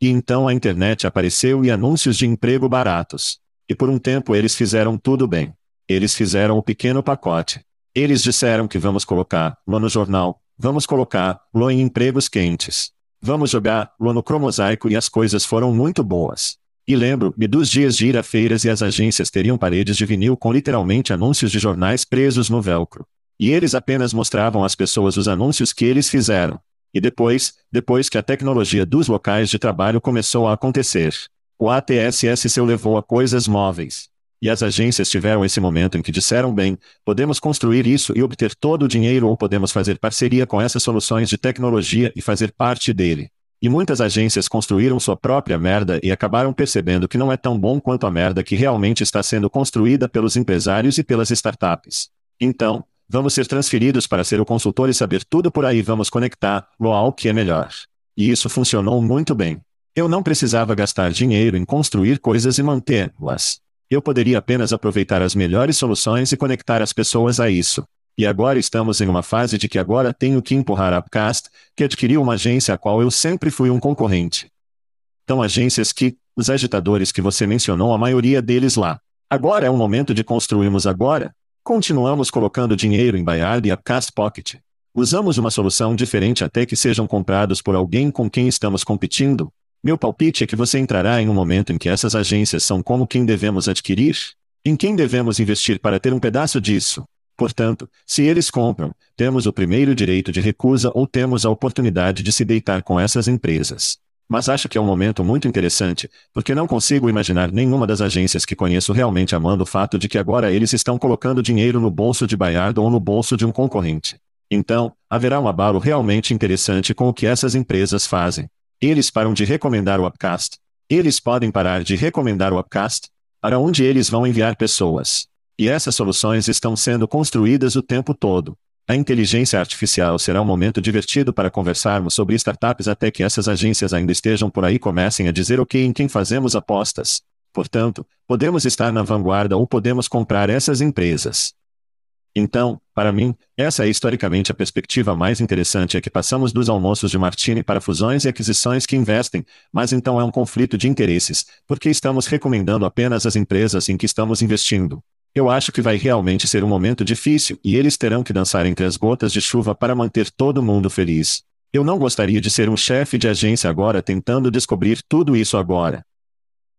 [0.00, 3.40] E então a internet apareceu e anúncios de emprego baratos.
[3.68, 5.52] E por um tempo eles fizeram tudo bem.
[5.88, 7.64] Eles fizeram o pequeno pacote.
[7.92, 12.93] Eles disseram que vamos colocar, lá no jornal, vamos colocar, lá em empregos quentes.
[13.26, 16.58] Vamos jogar no cromosaico e as coisas foram muito boas.
[16.86, 20.36] E lembro-me dos dias de ir a feiras e as agências teriam paredes de vinil
[20.36, 23.06] com literalmente anúncios de jornais presos no velcro.
[23.40, 26.60] E eles apenas mostravam às pessoas os anúncios que eles fizeram.
[26.92, 31.14] E depois, depois que a tecnologia dos locais de trabalho começou a acontecer,
[31.58, 34.10] o ATSS seu levou a coisas móveis.
[34.44, 38.54] E as agências tiveram esse momento em que disseram bem, podemos construir isso e obter
[38.54, 42.92] todo o dinheiro ou podemos fazer parceria com essas soluções de tecnologia e fazer parte
[42.92, 43.30] dele.
[43.62, 47.80] E muitas agências construíram sua própria merda e acabaram percebendo que não é tão bom
[47.80, 52.10] quanto a merda que realmente está sendo construída pelos empresários e pelas startups.
[52.38, 56.68] Então, vamos ser transferidos para ser o consultor e saber tudo por aí vamos conectar
[56.78, 57.70] ao que é melhor.
[58.14, 59.58] E isso funcionou muito bem.
[59.96, 63.64] Eu não precisava gastar dinheiro em construir coisas e mantê-las.
[63.90, 67.84] Eu poderia apenas aproveitar as melhores soluções e conectar as pessoas a isso.
[68.16, 71.84] E agora estamos em uma fase de que agora tenho que empurrar a Upcast, que
[71.84, 74.48] adquiriu uma agência a qual eu sempre fui um concorrente.
[75.24, 79.00] Então agências que, os agitadores que você mencionou a maioria deles lá.
[79.28, 81.34] Agora é o momento de construirmos agora.
[81.62, 84.56] Continuamos colocando dinheiro em Bayard e Upcast Pocket.
[84.94, 89.52] Usamos uma solução diferente até que sejam comprados por alguém com quem estamos competindo,
[89.84, 93.06] meu palpite é que você entrará em um momento em que essas agências são como
[93.06, 94.16] quem devemos adquirir?
[94.64, 97.04] Em quem devemos investir para ter um pedaço disso?
[97.36, 102.32] Portanto, se eles compram, temos o primeiro direito de recusa ou temos a oportunidade de
[102.32, 103.98] se deitar com essas empresas.
[104.26, 108.46] Mas acho que é um momento muito interessante, porque não consigo imaginar nenhuma das agências
[108.46, 112.26] que conheço realmente amando o fato de que agora eles estão colocando dinheiro no bolso
[112.26, 114.16] de Bayard ou no bolso de um concorrente.
[114.50, 118.48] Então, haverá um abalo realmente interessante com o que essas empresas fazem.
[118.84, 120.58] Eles param de recomendar o Upcast.
[120.90, 123.08] Eles podem parar de recomendar o Upcast.
[123.40, 125.26] Para onde eles vão enviar pessoas.
[125.58, 128.54] E essas soluções estão sendo construídas o tempo todo.
[128.86, 133.94] A inteligência artificial será um momento divertido para conversarmos sobre startups até que essas agências
[133.94, 137.22] ainda estejam por aí e comecem a dizer ok em quem fazemos apostas.
[137.54, 141.54] Portanto, podemos estar na vanguarda ou podemos comprar essas empresas.
[142.36, 147.10] Então, para mim, essa é historicamente a perspectiva mais interessante é que passamos dos almoços
[147.10, 151.44] de Martini para fusões e aquisições que investem, mas então é um conflito de interesses,
[151.66, 155.02] porque estamos recomendando apenas as empresas em que estamos investindo.
[155.34, 158.84] Eu acho que vai realmente ser um momento difícil e eles terão que dançar entre
[158.84, 161.42] as gotas de chuva para manter todo mundo feliz.
[161.72, 166.06] Eu não gostaria de ser um chefe de agência agora tentando descobrir tudo isso agora.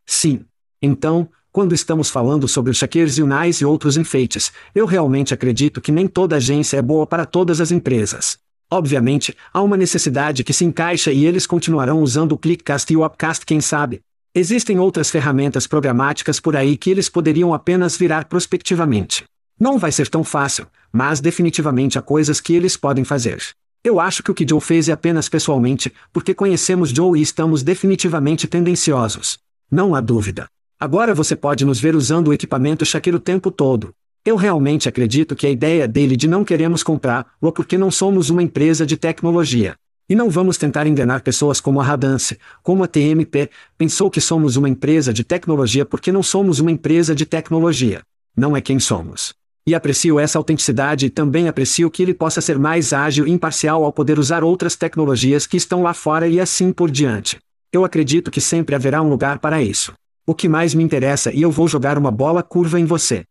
[0.06, 0.46] Sim.
[0.80, 5.90] Então, quando estamos falando sobre os Shakers Unais e outros enfeites, eu realmente acredito que
[5.90, 8.36] nem toda agência é boa para todas as empresas.
[8.70, 13.06] Obviamente, há uma necessidade que se encaixa e eles continuarão usando o Clickcast e o
[13.06, 14.02] Upcast, quem sabe.
[14.34, 19.24] Existem outras ferramentas programáticas por aí que eles poderiam apenas virar prospectivamente.
[19.58, 23.42] Não vai ser tão fácil, mas definitivamente há coisas que eles podem fazer.
[23.82, 27.62] Eu acho que o que Joe fez é apenas pessoalmente, porque conhecemos Joe e estamos
[27.62, 29.38] definitivamente tendenciosos.
[29.70, 30.46] Não há dúvida.
[30.78, 33.94] Agora você pode nos ver usando o equipamento Shakir o tempo todo.
[34.22, 38.28] Eu realmente acredito que a ideia dele de não queremos comprar, ou porque não somos
[38.28, 39.74] uma empresa de tecnologia.
[40.06, 44.56] E não vamos tentar enganar pessoas como a Radance, como a TMP, pensou que somos
[44.56, 48.02] uma empresa de tecnologia porque não somos uma empresa de tecnologia.
[48.36, 49.32] Não é quem somos.
[49.66, 53.82] E aprecio essa autenticidade e também aprecio que ele possa ser mais ágil e imparcial
[53.82, 57.38] ao poder usar outras tecnologias que estão lá fora e assim por diante.
[57.72, 59.94] Eu acredito que sempre haverá um lugar para isso.
[60.28, 63.24] O que mais me interessa e eu vou jogar uma bola curva em você.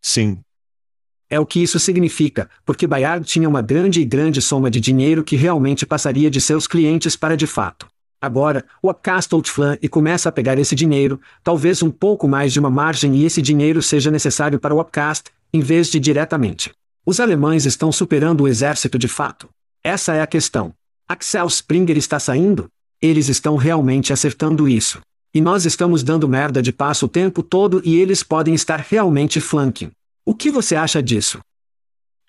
[0.00, 0.38] Sim.
[1.28, 5.24] É o que isso significa, porque Bayard tinha uma grande e grande soma de dinheiro
[5.24, 7.88] que realmente passaria de seus clientes para de fato.
[8.20, 12.60] Agora, o Upcast Outflan e começa a pegar esse dinheiro, talvez um pouco mais de
[12.60, 16.70] uma margem e esse dinheiro seja necessário para o Upcast, em vez de diretamente.
[17.04, 19.48] Os alemães estão superando o exército de fato.
[19.82, 20.72] Essa é a questão.
[21.08, 22.68] Axel Springer está saindo?
[23.00, 25.00] Eles estão realmente acertando isso.
[25.34, 29.40] E nós estamos dando merda de passo o tempo todo e eles podem estar realmente
[29.40, 29.90] flanking.
[30.26, 31.40] O que você acha disso?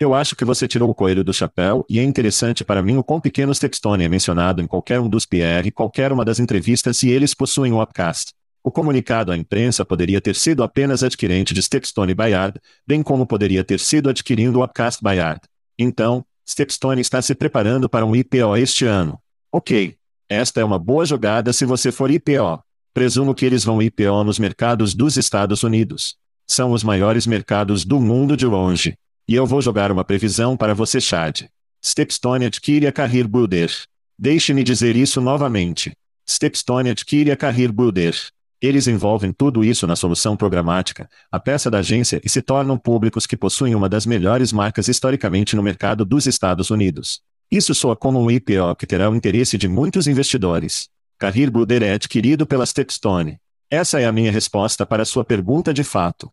[0.00, 3.04] Eu acho que você tirou o coelho do chapéu e é interessante para mim o
[3.04, 7.02] quão pequeno Stepstone é mencionado em qualquer um dos PR e qualquer uma das entrevistas
[7.02, 8.32] e eles possuem o upcast.
[8.62, 13.62] O comunicado à imprensa poderia ter sido apenas adquirente de Stepstone Bayard, bem como poderia
[13.62, 15.42] ter sido adquirindo o upcast Bayard.
[15.78, 19.18] Então, Stepstone está se preparando para um IPO este ano.
[19.52, 19.94] Ok.
[20.26, 22.64] Esta é uma boa jogada se você for IPO.
[22.94, 26.14] Presumo que eles vão IPO nos mercados dos Estados Unidos.
[26.46, 28.94] São os maiores mercados do mundo de longe.
[29.26, 31.42] E eu vou jogar uma previsão para você, Chad.
[31.84, 33.68] Stepstone adquire a Carrir Builder.
[34.16, 35.92] Deixe-me dizer isso novamente.
[36.30, 38.14] Stepstone adquire a Carrir Builder.
[38.62, 43.26] Eles envolvem tudo isso na solução programática, a peça da agência e se tornam públicos
[43.26, 47.20] que possuem uma das melhores marcas historicamente no mercado dos Estados Unidos.
[47.50, 50.88] Isso soa como um IPO que terá o interesse de muitos investidores.
[51.18, 53.38] Carrir Builder é adquirido pela Stepstone.
[53.70, 56.30] Essa é a minha resposta para sua pergunta de fato.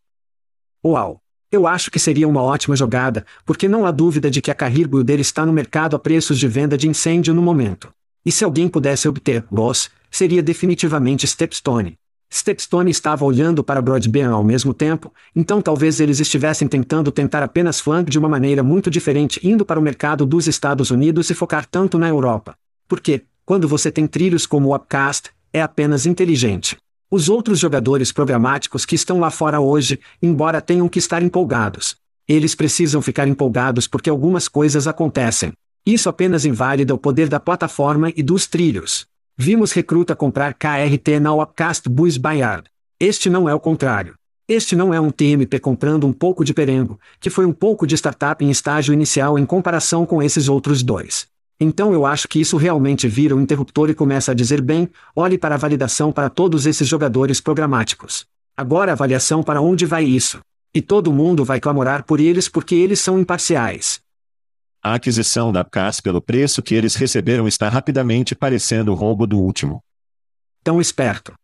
[0.84, 1.22] Uau!
[1.52, 4.88] Eu acho que seria uma ótima jogada, porque não há dúvida de que a Carrier
[4.88, 7.94] Builder está no mercado a preços de venda de incêndio no momento.
[8.26, 11.98] E se alguém pudesse obter boss, seria definitivamente Stepstone.
[12.34, 17.82] Stepstone estava olhando para Broadband ao mesmo tempo, então talvez eles estivessem tentando tentar apenas
[17.82, 21.66] flank de uma maneira muito diferente indo para o mercado dos Estados Unidos e focar
[21.66, 22.56] tanto na Europa.
[22.88, 26.78] Porque, quando você tem trilhos como o Upcast, é apenas inteligente.
[27.12, 31.98] Os outros jogadores programáticos que estão lá fora hoje, embora tenham que estar empolgados.
[32.26, 35.52] Eles precisam ficar empolgados porque algumas coisas acontecem.
[35.86, 39.06] Isso apenas invalida o poder da plataforma e dos trilhos.
[39.38, 42.70] Vimos recruta comprar KRT na Upcast Bus Bayard.
[43.02, 44.16] Este não é o contrário.
[44.48, 47.96] Este não é um TMP comprando um pouco de perengo, que foi um pouco de
[47.96, 51.30] startup em estágio inicial em comparação com esses outros dois.
[51.64, 55.38] Então eu acho que isso realmente vira um interruptor e começa a dizer bem, olhe
[55.38, 58.26] para a validação para todos esses jogadores programáticos.
[58.58, 60.40] Agora avaliação para onde vai isso.
[60.74, 64.02] E todo mundo vai clamorar por eles porque eles são imparciais.
[64.82, 69.38] A aquisição da CAS pelo preço que eles receberam está rapidamente parecendo o roubo do
[69.38, 69.84] último.
[70.64, 71.36] Tão esperto.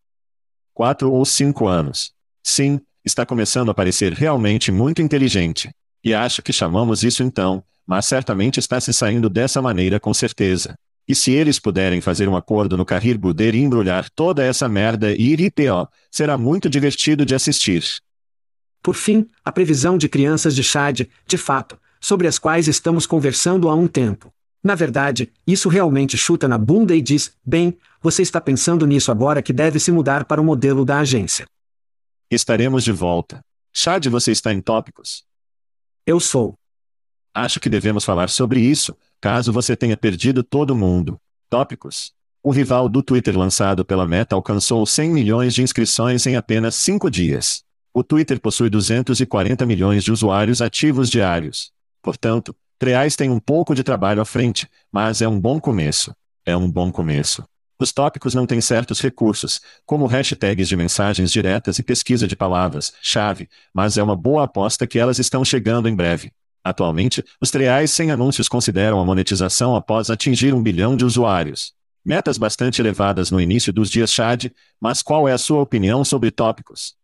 [0.73, 2.11] Quatro ou cinco anos.
[2.43, 5.69] Sim, está começando a parecer realmente muito inteligente.
[6.03, 10.75] E acho que chamamos isso então, mas certamente está se saindo dessa maneira com certeza.
[11.07, 15.13] E se eles puderem fazer um acordo no Carrir Buder e embrulhar toda essa merda
[15.13, 17.83] e ir IPO, será muito divertido de assistir.
[18.83, 23.69] Por fim, a previsão de crianças de Chad, de fato, sobre as quais estamos conversando
[23.69, 24.33] há um tempo.
[24.61, 29.41] Na verdade, isso realmente chuta na bunda e diz: bem, você está pensando nisso agora
[29.41, 31.45] que deve se mudar para o modelo da agência.
[32.29, 33.39] Estaremos de volta.
[33.73, 35.23] Chad, você está em tópicos?
[36.05, 36.55] Eu sou.
[37.37, 41.21] Acho que devemos falar sobre isso, caso você tenha perdido todo mundo.
[41.47, 42.11] Tópicos.
[42.41, 47.11] O rival do Twitter lançado pela Meta alcançou 100 milhões de inscrições em apenas 5
[47.11, 47.61] dias.
[47.93, 51.71] O Twitter possui 240 milhões de usuários ativos diários.
[52.01, 56.15] Portanto, Treais tem um pouco de trabalho à frente, mas é um bom começo.
[56.43, 57.43] É um bom começo.
[57.79, 63.47] Os tópicos não têm certos recursos, como hashtags de mensagens diretas e pesquisa de palavras-chave,
[63.71, 66.31] mas é uma boa aposta que elas estão chegando em breve.
[66.67, 71.73] Atualmente, os treais sem anúncios consideram a monetização após atingir um bilhão de usuários.
[72.03, 76.31] Metas bastante elevadas no início dos dias Chad, mas qual é a sua opinião sobre
[76.31, 76.95] tópicos?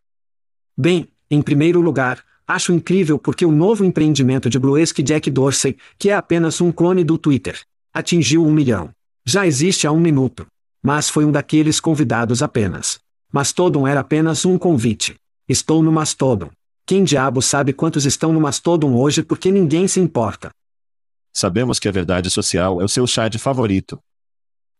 [0.76, 6.10] Bem, em primeiro lugar, Acho incrível porque o novo empreendimento de Bluesky Jack Dorsey, que
[6.10, 7.58] é apenas um clone do Twitter,
[7.92, 8.90] atingiu um milhão.
[9.24, 10.46] Já existe há um minuto.
[10.82, 12.98] Mas foi um daqueles convidados apenas.
[13.32, 15.14] Mastodon era apenas um convite.
[15.48, 16.50] Estou no Mastodon.
[16.86, 20.50] Quem diabo sabe quantos estão no Mastodon hoje porque ninguém se importa.
[21.32, 23.98] Sabemos que a verdade social é o seu chat favorito.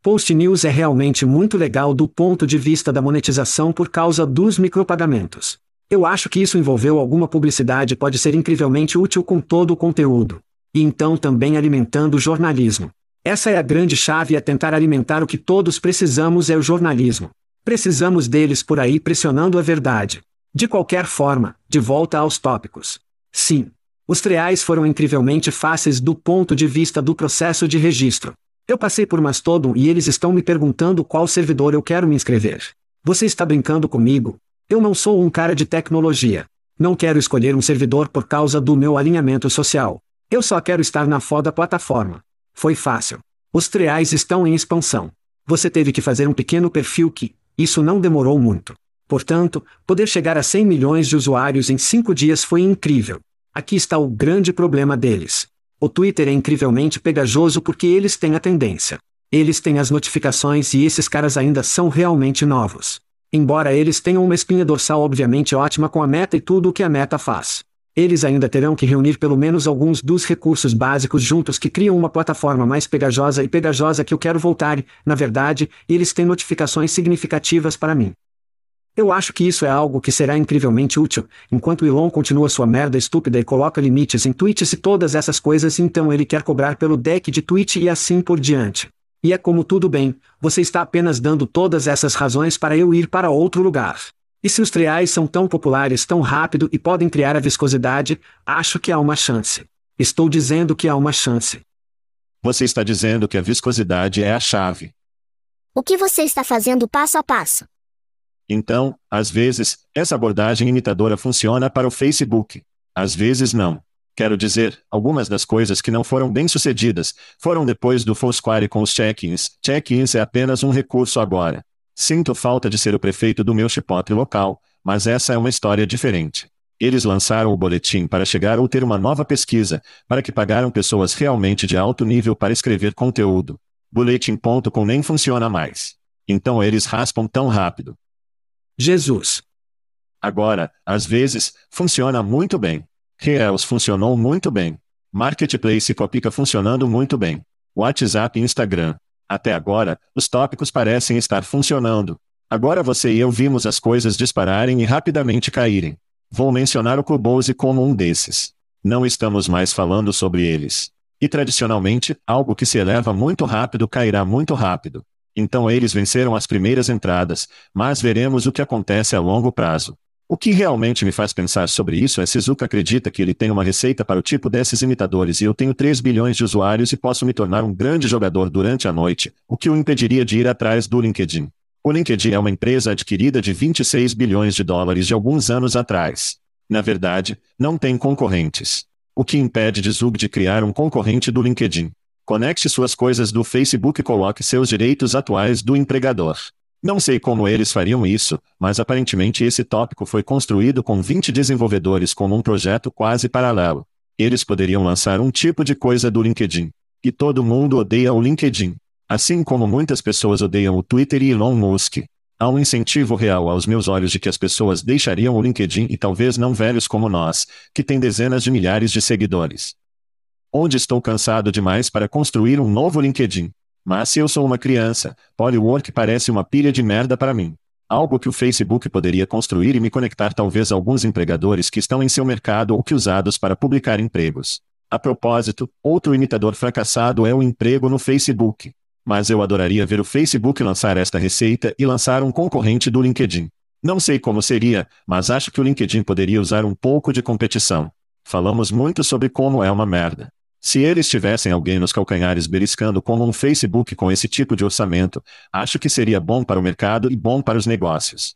[0.02, 4.58] Post News é realmente muito legal do ponto de vista da monetização por causa dos
[4.58, 5.56] micropagamentos.
[5.88, 10.40] Eu acho que isso envolveu alguma publicidade pode ser incrivelmente útil com todo o conteúdo.
[10.74, 12.90] E então também alimentando o jornalismo.
[13.24, 17.30] Essa é a grande chave a tentar alimentar o que todos precisamos é o jornalismo.
[17.64, 20.20] Precisamos deles por aí pressionando a verdade.
[20.56, 23.00] De qualquer forma, de volta aos tópicos.
[23.32, 23.72] Sim.
[24.06, 28.34] Os treais foram incrivelmente fáceis do ponto de vista do processo de registro.
[28.68, 32.70] Eu passei por Mastodon e eles estão me perguntando qual servidor eu quero me inscrever.
[33.02, 34.36] Você está brincando comigo?
[34.70, 36.46] Eu não sou um cara de tecnologia.
[36.78, 39.98] Não quero escolher um servidor por causa do meu alinhamento social.
[40.30, 42.22] Eu só quero estar na foda plataforma.
[42.52, 43.18] Foi fácil.
[43.52, 45.10] Os treais estão em expansão.
[45.46, 48.72] Você teve que fazer um pequeno perfil que, isso não demorou muito.
[49.06, 53.20] Portanto, poder chegar a 100 milhões de usuários em 5 dias foi incrível.
[53.54, 55.46] Aqui está o grande problema deles.
[55.80, 58.98] O Twitter é incrivelmente pegajoso porque eles têm a tendência.
[59.30, 63.00] Eles têm as notificações e esses caras ainda são realmente novos.
[63.32, 66.82] Embora eles tenham uma espinha dorsal obviamente ótima com a meta e tudo o que
[66.82, 67.64] a meta faz.
[67.96, 72.08] Eles ainda terão que reunir pelo menos alguns dos recursos básicos juntos que criam uma
[72.08, 77.76] plataforma mais pegajosa e pegajosa que eu quero voltar na verdade, eles têm notificações significativas
[77.76, 78.12] para mim.
[78.96, 82.96] Eu acho que isso é algo que será incrivelmente útil, enquanto Elon continua sua merda
[82.96, 86.96] estúpida e coloca limites em tweets e todas essas coisas então ele quer cobrar pelo
[86.96, 88.88] deck de tweet e assim por diante.
[89.20, 93.08] E é como tudo bem, você está apenas dando todas essas razões para eu ir
[93.08, 94.00] para outro lugar.
[94.40, 98.78] E se os triais são tão populares tão rápido e podem criar a viscosidade, acho
[98.78, 99.64] que há uma chance.
[99.98, 101.62] Estou dizendo que há uma chance.
[102.42, 104.92] Você está dizendo que a viscosidade é a chave.
[105.74, 107.64] O que você está fazendo passo a passo?
[108.48, 112.62] Então, às vezes, essa abordagem imitadora funciona para o Facebook.
[112.94, 113.82] Às vezes não.
[114.16, 118.80] Quero dizer, algumas das coisas que não foram bem sucedidas foram depois do Foursquare com
[118.80, 119.50] os check-ins.
[119.60, 121.64] Check-ins é apenas um recurso agora.
[121.96, 125.86] Sinto falta de ser o prefeito do meu chipotle local, mas essa é uma história
[125.86, 126.48] diferente.
[126.78, 131.14] Eles lançaram o boletim para chegar ou ter uma nova pesquisa, para que pagaram pessoas
[131.14, 133.58] realmente de alto nível para escrever conteúdo.
[133.90, 135.94] Boletim.com nem funciona mais.
[136.28, 137.96] Então eles raspam tão rápido.
[138.78, 139.42] Jesus.
[140.20, 142.84] Agora, às vezes, funciona muito bem.
[143.18, 144.78] Reels funcionou muito bem.
[145.12, 147.42] Marketplace e Copica funcionando muito bem.
[147.76, 148.96] WhatsApp e Instagram.
[149.28, 152.18] Até agora, os tópicos parecem estar funcionando.
[152.50, 155.96] Agora você e eu vimos as coisas dispararem e rapidamente caírem.
[156.30, 158.52] Vou mencionar o Clubhouse como um desses.
[158.82, 160.90] Não estamos mais falando sobre eles.
[161.20, 165.04] E tradicionalmente, algo que se eleva muito rápido cairá muito rápido.
[165.36, 169.96] Então eles venceram as primeiras entradas, mas veremos o que acontece a longo prazo.
[170.26, 173.50] O que realmente me faz pensar sobre isso é se Zuka acredita que ele tem
[173.50, 176.96] uma receita para o tipo desses imitadores e eu tenho 3 bilhões de usuários e
[176.96, 180.48] posso me tornar um grande jogador durante a noite, o que o impediria de ir
[180.48, 181.50] atrás do LinkedIn.
[181.82, 186.38] O LinkedIn é uma empresa adquirida de 26 bilhões de dólares de alguns anos atrás.
[186.70, 188.86] Na verdade, não tem concorrentes.
[189.14, 191.92] O que impede de Zug de criar um concorrente do LinkedIn?
[192.26, 196.38] Conecte suas coisas do Facebook e coloque seus direitos atuais do empregador.
[196.82, 202.14] Não sei como eles fariam isso, mas aparentemente esse tópico foi construído com 20 desenvolvedores
[202.14, 203.86] como um projeto quase paralelo.
[204.18, 206.70] Eles poderiam lançar um tipo de coisa do LinkedIn.
[207.04, 208.74] E todo mundo odeia o LinkedIn.
[209.06, 211.98] Assim como muitas pessoas odeiam o Twitter e Elon Musk.
[212.38, 215.98] Há um incentivo real aos meus olhos de que as pessoas deixariam o LinkedIn e
[215.98, 219.74] talvez não velhos como nós, que têm dezenas de milhares de seguidores.
[220.56, 223.50] Onde estou cansado demais para construir um novo LinkedIn.
[223.84, 227.54] Mas se eu sou uma criança, Polywork parece uma pilha de merda para mim.
[227.88, 232.00] Algo que o Facebook poderia construir e me conectar talvez a alguns empregadores que estão
[232.04, 234.60] em seu mercado ou que usados para publicar empregos.
[234.88, 238.70] A propósito, outro imitador fracassado é o emprego no Facebook.
[239.04, 243.48] Mas eu adoraria ver o Facebook lançar esta receita e lançar um concorrente do LinkedIn.
[243.82, 247.90] Não sei como seria, mas acho que o LinkedIn poderia usar um pouco de competição.
[248.22, 250.32] Falamos muito sobre como é uma merda.
[250.66, 255.22] Se eles tivessem alguém nos calcanhares beliscando como um Facebook com esse tipo de orçamento,
[255.52, 258.34] acho que seria bom para o mercado e bom para os negócios.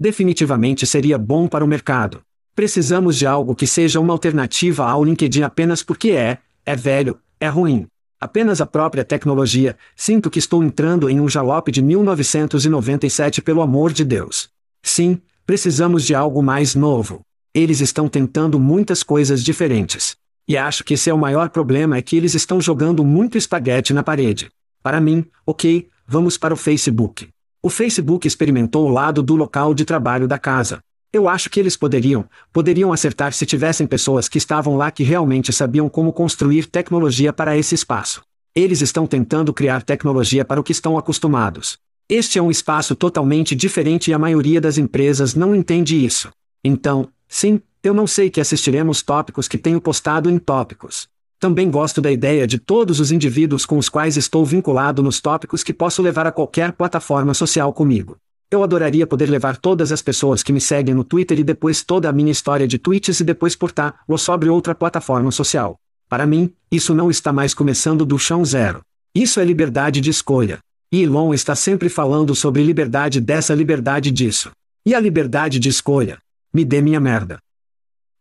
[0.00, 2.22] Definitivamente seria bom para o mercado.
[2.54, 7.46] Precisamos de algo que seja uma alternativa ao LinkedIn apenas porque é, é velho, é
[7.46, 7.86] ruim.
[8.18, 13.92] Apenas a própria tecnologia, sinto que estou entrando em um jalop de 1997 pelo amor
[13.92, 14.48] de Deus.
[14.82, 17.20] Sim, precisamos de algo mais novo.
[17.52, 20.16] Eles estão tentando muitas coisas diferentes.
[20.46, 23.94] E acho que esse é o maior problema é que eles estão jogando muito espaguete
[23.94, 24.50] na parede.
[24.82, 27.28] Para mim, ok, vamos para o Facebook.
[27.62, 30.80] O Facebook experimentou o lado do local de trabalho da casa.
[31.10, 35.52] Eu acho que eles poderiam, poderiam acertar se tivessem pessoas que estavam lá que realmente
[35.52, 38.20] sabiam como construir tecnologia para esse espaço.
[38.54, 41.78] Eles estão tentando criar tecnologia para o que estão acostumados.
[42.06, 46.30] Este é um espaço totalmente diferente e a maioria das empresas não entende isso.
[46.62, 51.06] Então, sim, eu não sei que assistiremos tópicos que tenho postado em tópicos.
[51.38, 55.62] Também gosto da ideia de todos os indivíduos com os quais estou vinculado nos tópicos
[55.62, 58.16] que posso levar a qualquer plataforma social comigo.
[58.50, 62.08] Eu adoraria poder levar todas as pessoas que me seguem no Twitter e depois toda
[62.08, 65.76] a minha história de tweets e depois portá-lo sobre outra plataforma social.
[66.08, 68.80] Para mim, isso não está mais começando do chão zero.
[69.14, 70.58] Isso é liberdade de escolha.
[70.90, 74.52] E Elon está sempre falando sobre liberdade dessa liberdade disso.
[74.86, 76.18] E a liberdade de escolha?
[76.50, 77.43] Me dê minha merda.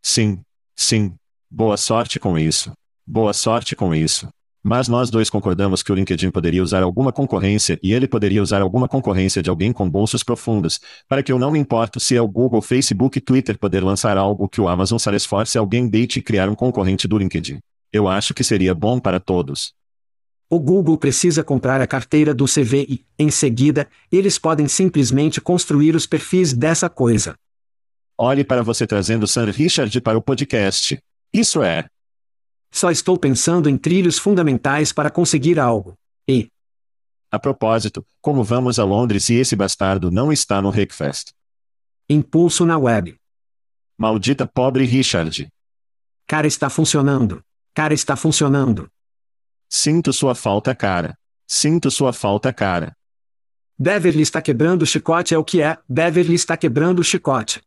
[0.05, 0.41] Sim,
[0.75, 1.13] sim.
[1.49, 2.73] Boa sorte com isso.
[3.07, 4.27] Boa sorte com isso.
[4.61, 8.61] Mas nós dois concordamos que o LinkedIn poderia usar alguma concorrência e ele poderia usar
[8.61, 12.21] alguma concorrência de alguém com bolsos profundos, para que eu não me importo se é
[12.21, 16.21] o Google, Facebook e Twitter poder lançar algo que o Amazon Salesforce alguém deite e
[16.21, 17.59] criar um concorrente do LinkedIn.
[17.91, 19.73] Eu acho que seria bom para todos.
[20.49, 25.95] O Google precisa comprar a carteira do CV e, em seguida, eles podem simplesmente construir
[25.95, 27.35] os perfis dessa coisa.
[28.17, 30.99] Olhe para você trazendo Sam Richard para o podcast.
[31.33, 31.87] Isso é,
[32.73, 35.93] só estou pensando em trilhos fundamentais para conseguir algo.
[36.27, 36.49] E.
[37.29, 41.33] A propósito, como vamos a Londres e esse bastardo não está no Rickfest?
[42.09, 43.15] Impulso na web.
[43.95, 45.47] Maldita pobre Richard.
[46.25, 47.43] Cara está funcionando.
[47.75, 48.89] Cara está funcionando.
[49.69, 51.15] Sinto sua falta, cara.
[51.47, 52.97] Sinto sua falta, cara.
[53.77, 55.77] Beverly está quebrando o chicote é o que é.
[55.87, 57.61] Beverly está quebrando o chicote.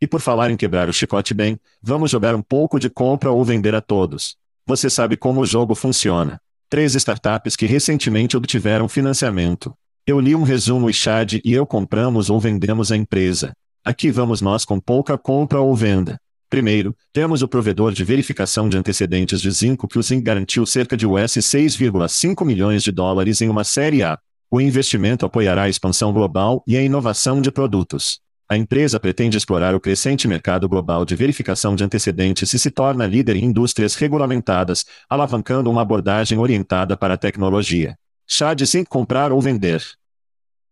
[0.00, 3.44] E por falar em quebrar o chicote bem, vamos jogar um pouco de compra ou
[3.44, 4.36] vender a todos.
[4.66, 6.40] Você sabe como o jogo funciona.
[6.68, 9.72] Três startups que recentemente obtiveram financiamento.
[10.06, 13.52] Eu li um resumo e Chad e eu compramos ou vendemos a empresa.
[13.84, 16.20] Aqui vamos nós com pouca compra ou venda.
[16.50, 20.96] Primeiro, temos o provedor de verificação de antecedentes de Zinco que o Zinc garantiu cerca
[20.96, 24.18] de US 6,5 milhões de dólares em uma série A.
[24.50, 28.20] O investimento apoiará a expansão global e a inovação de produtos.
[28.48, 33.04] A empresa pretende explorar o crescente mercado global de verificação de antecedentes e se torna
[33.04, 37.98] líder em indústrias regulamentadas, alavancando uma abordagem orientada para a tecnologia.
[38.24, 39.82] Chá de zinco comprar ou vender.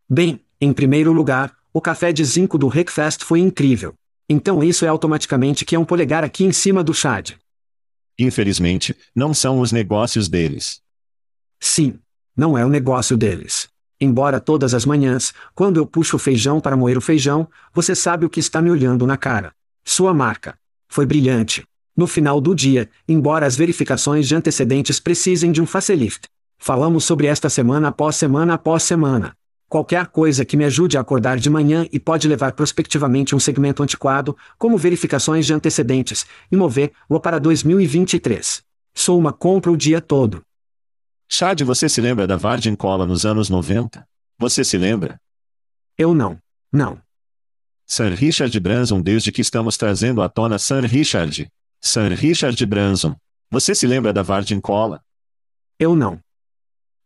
[0.09, 3.95] Bem, em primeiro lugar, o café de zinco do Rickfest foi incrível.
[4.29, 7.33] Então isso é automaticamente que é um polegar aqui em cima do Chad.
[8.17, 10.81] Infelizmente, não são os negócios deles.
[11.59, 11.99] Sim,
[12.37, 13.69] não é o negócio deles.
[14.01, 18.27] Embora todas as manhãs, quando eu puxo o feijão para moer o feijão, você sabe
[18.27, 19.53] o que está me olhando na cara.
[19.85, 20.57] Sua marca.
[20.89, 21.65] Foi brilhante.
[21.97, 26.29] No final do dia, embora as verificações de antecedentes precisem de um facelift.
[26.59, 29.37] Falamos sobre esta semana após semana após semana.
[29.69, 33.83] Qualquer coisa que me ajude a acordar de manhã e pode levar prospectivamente um segmento
[33.83, 38.63] antiquado, como verificações de antecedentes, e mover-o para 2023.
[38.95, 40.43] Sou uma compra o dia todo.
[41.29, 44.07] Chad, você se lembra da Virgin Cola nos anos 90?
[44.39, 45.21] Você se lembra?
[45.97, 46.39] Eu não.
[46.73, 47.01] Não.
[47.87, 51.49] Sir Richard Branson desde que estamos trazendo à tona Sir Richard.
[51.81, 53.15] Sir Richard Branson.
[53.51, 55.03] Você se lembra da Virgin Cola?
[55.79, 56.19] Eu não.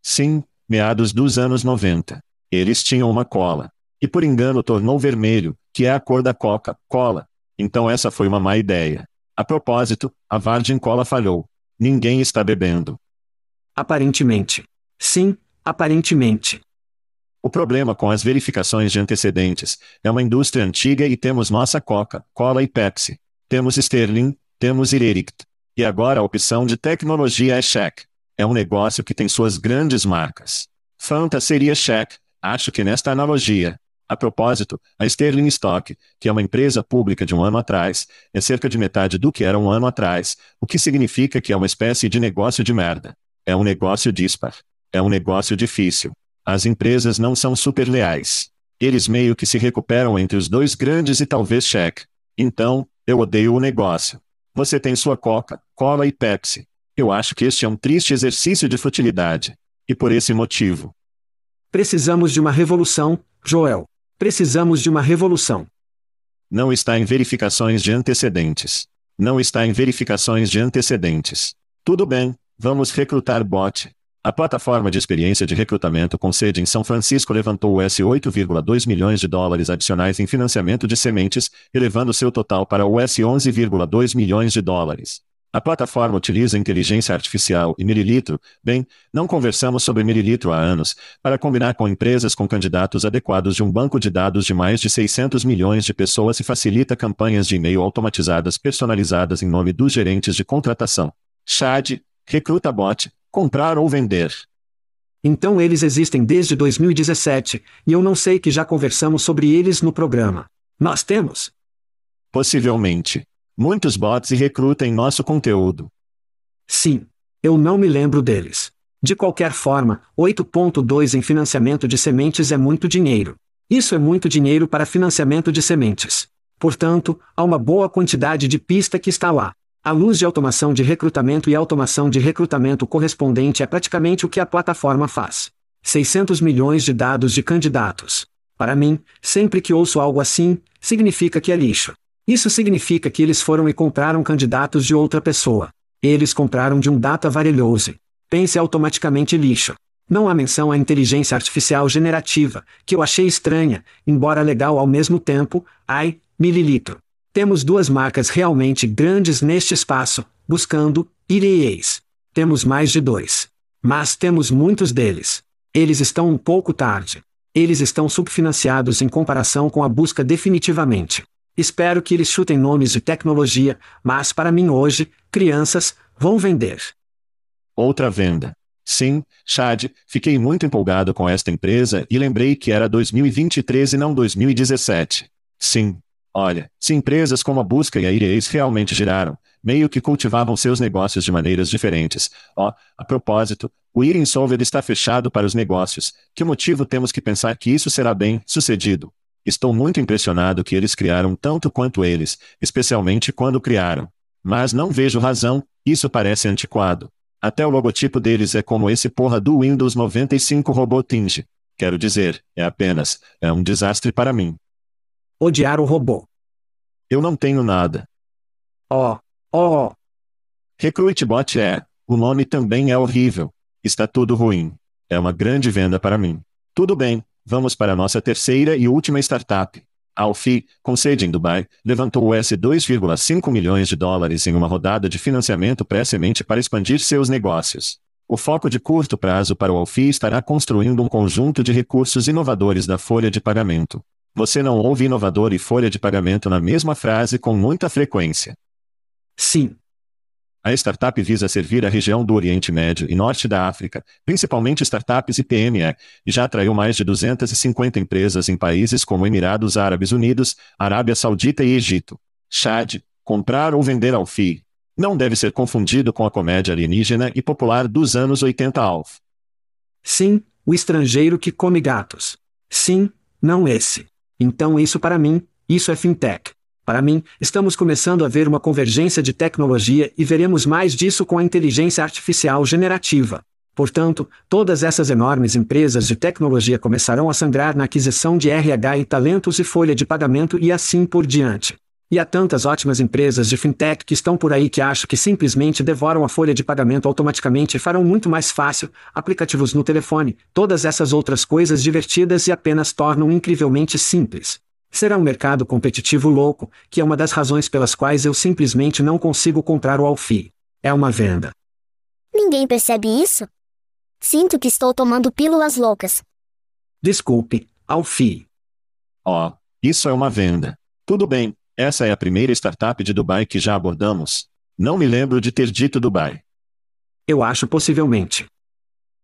[0.02, 2.22] Sim, meados dos anos 90.
[2.50, 3.70] Eles tinham uma cola.
[4.00, 7.26] E por engano tornou vermelho, que é a cor da Coca-Cola.
[7.58, 9.06] Então essa foi uma má ideia.
[9.36, 11.46] A propósito, a Virgin Cola falhou.
[11.78, 12.98] Ninguém está bebendo.
[13.78, 14.64] Aparentemente.
[14.98, 16.60] Sim, aparentemente.
[17.40, 22.24] O problema com as verificações de antecedentes é uma indústria antiga e temos nossa Coca,
[22.34, 23.20] Cola e Pepsi.
[23.48, 25.44] Temos Sterling, temos Irerict.
[25.76, 28.00] E agora a opção de tecnologia é Check.
[28.36, 30.66] É um negócio que tem suas grandes marcas.
[30.98, 33.78] Fanta seria Check, acho que nesta analogia.
[34.08, 38.40] A propósito, a Sterling Stock, que é uma empresa pública de um ano atrás, é
[38.40, 41.66] cerca de metade do que era um ano atrás, o que significa que é uma
[41.66, 43.16] espécie de negócio de merda.
[43.48, 44.54] É um negócio dispar.
[44.92, 46.12] É um negócio difícil.
[46.44, 48.50] As empresas não são super leais.
[48.78, 52.04] Eles meio que se recuperam entre os dois grandes e talvez cheque.
[52.36, 54.20] Então, eu odeio o negócio.
[54.54, 56.68] Você tem sua Coca, Cola e Pepsi.
[56.94, 59.54] Eu acho que este é um triste exercício de futilidade.
[59.88, 60.94] E por esse motivo.
[61.70, 63.86] Precisamos de uma revolução, Joel.
[64.18, 65.66] Precisamos de uma revolução.
[66.50, 68.86] Não está em verificações de antecedentes.
[69.18, 71.54] Não está em verificações de antecedentes.
[71.82, 73.88] Tudo bem, Vamos recrutar bot.
[74.24, 79.20] A plataforma de experiência de recrutamento com sede em São Francisco levantou US 8,2 milhões
[79.20, 84.60] de dólares adicionais em financiamento de sementes, elevando seu total para US 11,2 milhões de
[84.60, 85.20] dólares.
[85.52, 88.84] A plataforma utiliza inteligência artificial e mililitro, bem,
[89.14, 93.70] não conversamos sobre mililitro há anos, para combinar com empresas com candidatos adequados de um
[93.70, 97.80] banco de dados de mais de 600 milhões de pessoas e facilita campanhas de e-mail
[97.82, 101.12] automatizadas personalizadas em nome dos gerentes de contratação.
[101.46, 101.98] Chad,
[102.30, 104.30] Recruta bot, comprar ou vender.
[105.24, 109.90] Então eles existem desde 2017, e eu não sei que já conversamos sobre eles no
[109.90, 110.44] programa.
[110.78, 111.50] Nós temos?
[112.30, 113.22] Possivelmente.
[113.56, 115.88] Muitos bots e recrutam nosso conteúdo.
[116.66, 117.06] Sim.
[117.42, 118.70] Eu não me lembro deles.
[119.02, 123.36] De qualquer forma, 8.2 em financiamento de sementes é muito dinheiro.
[123.70, 126.28] Isso é muito dinheiro para financiamento de sementes.
[126.58, 129.54] Portanto, há uma boa quantidade de pista que está lá.
[129.82, 134.40] A luz de automação de recrutamento e automação de recrutamento correspondente é praticamente o que
[134.40, 135.50] a plataforma faz.
[135.82, 138.26] 600 milhões de dados de candidatos.
[138.56, 141.92] Para mim, sempre que ouço algo assim, significa que é lixo.
[142.26, 145.70] Isso significa que eles foram e compraram candidatos de outra pessoa.
[146.02, 147.94] Eles compraram de um data varilhoso.
[148.28, 149.74] Pense automaticamente lixo.
[150.10, 155.20] Não há menção à inteligência artificial generativa, que eu achei estranha, embora legal ao mesmo
[155.20, 156.98] tempo, ai, mililitro.
[157.38, 162.02] Temos duas marcas realmente grandes neste espaço, buscando, ireis.
[162.34, 163.46] Temos mais de dois.
[163.80, 165.44] Mas temos muitos deles.
[165.72, 167.22] Eles estão um pouco tarde.
[167.54, 171.22] Eles estão subfinanciados em comparação com a busca definitivamente.
[171.56, 176.82] Espero que eles chutem nomes de tecnologia, mas para mim hoje, crianças, vão vender.
[177.76, 178.52] Outra venda.
[178.84, 184.12] Sim, Chad, fiquei muito empolgado com esta empresa e lembrei que era 2023 e não
[184.12, 185.30] 2017.
[185.56, 185.98] Sim,
[186.34, 190.78] Olha, se empresas como a Busca e a Ireis realmente giraram, meio que cultivavam seus
[190.78, 192.30] negócios de maneiras diferentes.
[192.56, 196.12] Ó, oh, a propósito, o Eating Solver está fechado para os negócios.
[196.34, 199.12] Que motivo temos que pensar que isso será bem sucedido?
[199.44, 204.08] Estou muito impressionado que eles criaram tanto quanto eles, especialmente quando criaram.
[204.42, 207.10] Mas não vejo razão, isso parece antiquado.
[207.40, 211.46] Até o logotipo deles é como esse porra do Windows 95 Robotinge.
[211.76, 214.56] Quero dizer, é apenas, é um desastre para mim.
[215.40, 216.26] Odiar o robô.
[217.08, 218.08] Eu não tenho nada.
[218.90, 219.16] Oh,
[219.52, 219.92] oh.
[220.76, 221.86] Recruitbot é.
[222.08, 223.54] O nome também é horrível.
[223.84, 224.74] Está tudo ruim.
[225.08, 226.40] É uma grande venda para mim.
[226.74, 229.80] Tudo bem, vamos para nossa terceira e última startup.
[230.16, 235.08] A Alfie, com sede em Dubai, levantou US 2,5 milhões de dólares em uma rodada
[235.08, 238.00] de financiamento pré-semente para expandir seus negócios.
[238.26, 242.88] O foco de curto prazo para o Alfie estará construindo um conjunto de recursos inovadores
[242.88, 244.04] da folha de pagamento.
[244.38, 248.56] Você não ouve inovador e folha de pagamento na mesma frase com muita frequência.
[249.36, 249.74] Sim.
[250.62, 255.38] A startup visa servir a região do Oriente Médio e Norte da África, principalmente startups
[255.38, 255.92] e PME,
[256.24, 261.64] e já atraiu mais de 250 empresas em países como Emirados Árabes Unidos, Arábia Saudita
[261.64, 262.16] e Egito.
[262.48, 264.62] Chad, comprar ou vender ao FII,
[264.96, 269.16] não deve ser confundido com a comédia alienígena e popular dos anos 80 Alf.
[270.00, 272.38] Sim, o estrangeiro que come gatos.
[272.70, 273.10] Sim,
[273.42, 274.07] não esse.
[274.38, 276.52] Então isso para mim, isso é fintech.
[276.84, 281.36] Para mim, estamos começando a ver uma convergência de tecnologia e veremos mais disso com
[281.36, 283.42] a inteligência artificial generativa.
[283.74, 289.04] Portanto, todas essas enormes empresas de tecnologia começarão a sangrar na aquisição de RH e
[289.04, 291.76] talentos e folha de pagamento e assim por diante.
[292.10, 295.82] E há tantas ótimas empresas de fintech que estão por aí que acho que simplesmente
[295.82, 300.86] devoram a folha de pagamento automaticamente e farão muito mais fácil, aplicativos no telefone, todas
[300.86, 304.58] essas outras coisas divertidas e apenas tornam incrivelmente simples.
[304.90, 309.18] Será um mercado competitivo louco, que é uma das razões pelas quais eu simplesmente não
[309.18, 310.50] consigo comprar o Alfie.
[310.82, 311.50] É uma venda.
[312.32, 313.46] Ninguém percebe isso?
[314.18, 316.22] Sinto que estou tomando pílulas loucas.
[317.02, 318.46] Desculpe, Alfie.
[319.26, 319.52] Oh,
[319.82, 320.74] isso é uma venda.
[321.04, 324.48] Tudo bem, essa é a primeira startup de Dubai que já abordamos.
[324.76, 326.42] Não me lembro de ter dito Dubai.
[327.24, 328.46] Eu acho possivelmente.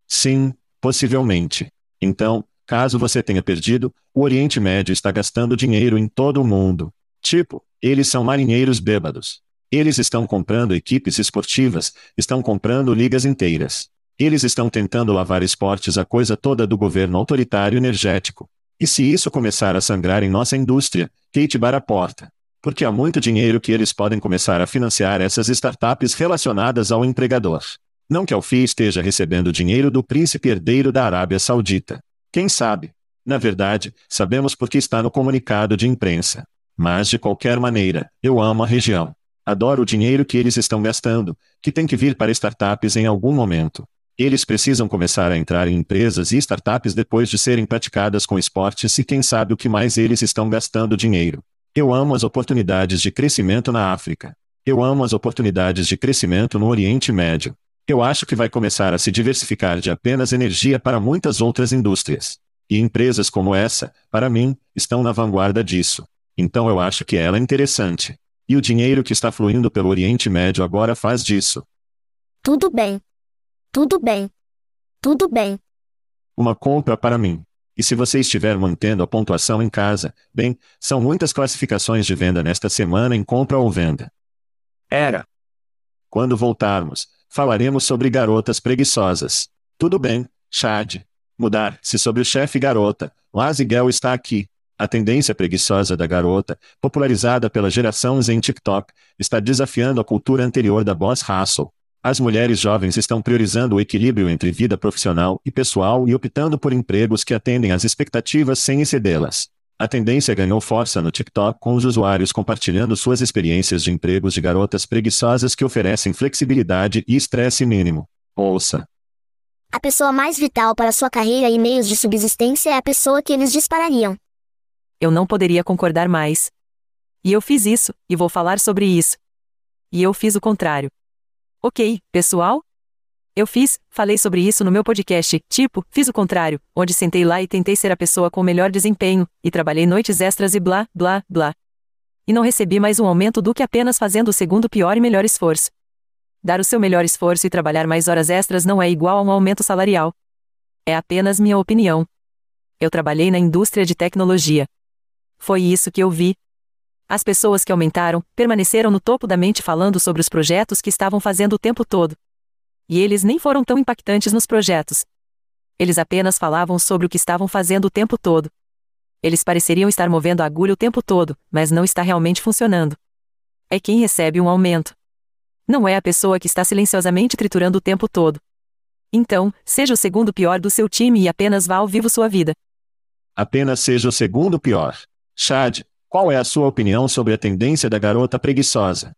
[0.07, 1.67] Sim, possivelmente.
[2.01, 6.93] Então, caso você tenha perdido, o Oriente Médio está gastando dinheiro em todo o mundo.
[7.21, 9.43] Tipo, eles são marinheiros bêbados.
[9.69, 13.89] Eles estão comprando equipes esportivas, estão comprando ligas inteiras.
[14.17, 18.49] Eles estão tentando lavar esportes a coisa toda do governo autoritário energético.
[18.79, 22.33] E se isso começar a sangrar em nossa indústria, Kate para a porta.
[22.65, 27.63] Porque há muito dinheiro que eles podem começar a financiar essas startups relacionadas ao empregador.
[28.09, 32.01] Não que Alfie esteja recebendo dinheiro do príncipe herdeiro da Arábia Saudita.
[32.33, 32.91] Quem sabe?
[33.23, 36.43] Na verdade, sabemos porque está no comunicado de imprensa.
[36.75, 39.15] Mas de qualquer maneira, eu amo a região.
[39.45, 43.35] Adoro o dinheiro que eles estão gastando, que tem que vir para startups em algum
[43.35, 43.87] momento.
[44.17, 48.97] Eles precisam começar a entrar em empresas e startups depois de serem praticadas com esportes
[48.97, 51.45] e quem sabe o que mais eles estão gastando dinheiro.
[51.77, 54.37] Eu amo as oportunidades de crescimento na África.
[54.65, 57.57] Eu amo as oportunidades de crescimento no Oriente Médio.
[57.89, 62.39] Eu acho que vai começar a se diversificar de apenas energia para muitas outras indústrias.
[62.71, 66.07] E empresas como essa, para mim, estão na vanguarda disso.
[66.39, 68.17] Então eu acho que ela é interessante.
[68.49, 71.67] E o dinheiro que está fluindo pelo Oriente Médio agora faz disso.
[72.41, 73.01] Tudo bem.
[73.73, 74.31] Tudo bem.
[75.01, 75.59] Tudo bem.
[76.37, 77.43] Uma compra para mim.
[77.77, 82.43] E se você estiver mantendo a pontuação em casa, bem, são muitas classificações de venda
[82.43, 84.13] nesta semana em compra ou venda.
[84.91, 85.27] Era.
[86.09, 89.49] Quando voltarmos, falaremos sobre garotas preguiçosas.
[89.77, 91.03] Tudo bem, Chad.
[91.37, 93.13] Mudar-se sobre o chefe garota.
[93.33, 94.49] Laziguel está aqui.
[94.79, 100.85] A tendência preguiçosa da garota, popularizada pela geração em TikTok, está desafiando a cultura anterior
[100.85, 101.73] da boss hustle.
[102.07, 106.71] As mulheres jovens estão priorizando o equilíbrio entre vida profissional e pessoal e optando por
[106.71, 109.49] empregos que atendem às expectativas sem excedê-las.
[109.79, 114.43] A tendência ganhou força no TikTok com os usuários compartilhando suas experiências de empregos de
[114.43, 118.07] garotas preguiçosas que oferecem flexibilidade e estresse mínimo.
[118.37, 118.87] Ouça.
[119.73, 123.33] A pessoa mais vital para sua carreira e meios de subsistência é a pessoa que
[123.33, 124.15] eles disparariam.
[125.01, 126.51] Eu não poderia concordar mais.
[127.25, 129.17] E eu fiz isso, e vou falar sobre isso.
[129.91, 130.91] E eu fiz o contrário.
[131.67, 132.63] Ok, pessoal?
[133.35, 137.41] Eu fiz, falei sobre isso no meu podcast, tipo, fiz o contrário, onde sentei lá
[137.41, 140.87] e tentei ser a pessoa com o melhor desempenho, e trabalhei noites extras e blá,
[140.95, 141.55] blá, blá.
[142.27, 145.25] E não recebi mais um aumento do que apenas fazendo o segundo pior e melhor
[145.25, 145.71] esforço.
[146.43, 149.31] Dar o seu melhor esforço e trabalhar mais horas extras não é igual a um
[149.31, 150.13] aumento salarial.
[150.85, 152.07] É apenas minha opinião.
[152.79, 154.67] Eu trabalhei na indústria de tecnologia.
[155.39, 156.37] Foi isso que eu vi,
[157.09, 161.21] as pessoas que aumentaram, permaneceram no topo da mente falando sobre os projetos que estavam
[161.21, 162.17] fazendo o tempo todo.
[162.89, 165.05] E eles nem foram tão impactantes nos projetos.
[165.79, 168.51] Eles apenas falavam sobre o que estavam fazendo o tempo todo.
[169.23, 172.97] Eles pareceriam estar movendo a agulha o tempo todo, mas não está realmente funcionando.
[173.71, 174.95] É quem recebe um aumento.
[175.67, 178.39] Não é a pessoa que está silenciosamente triturando o tempo todo.
[179.13, 182.53] Então, seja o segundo pior do seu time e apenas vá ao vivo sua vida.
[183.35, 184.97] Apenas seja o segundo pior.
[185.35, 185.81] Chad,
[186.15, 189.11] qual é a sua opinião sobre a tendência da garota preguiçosa?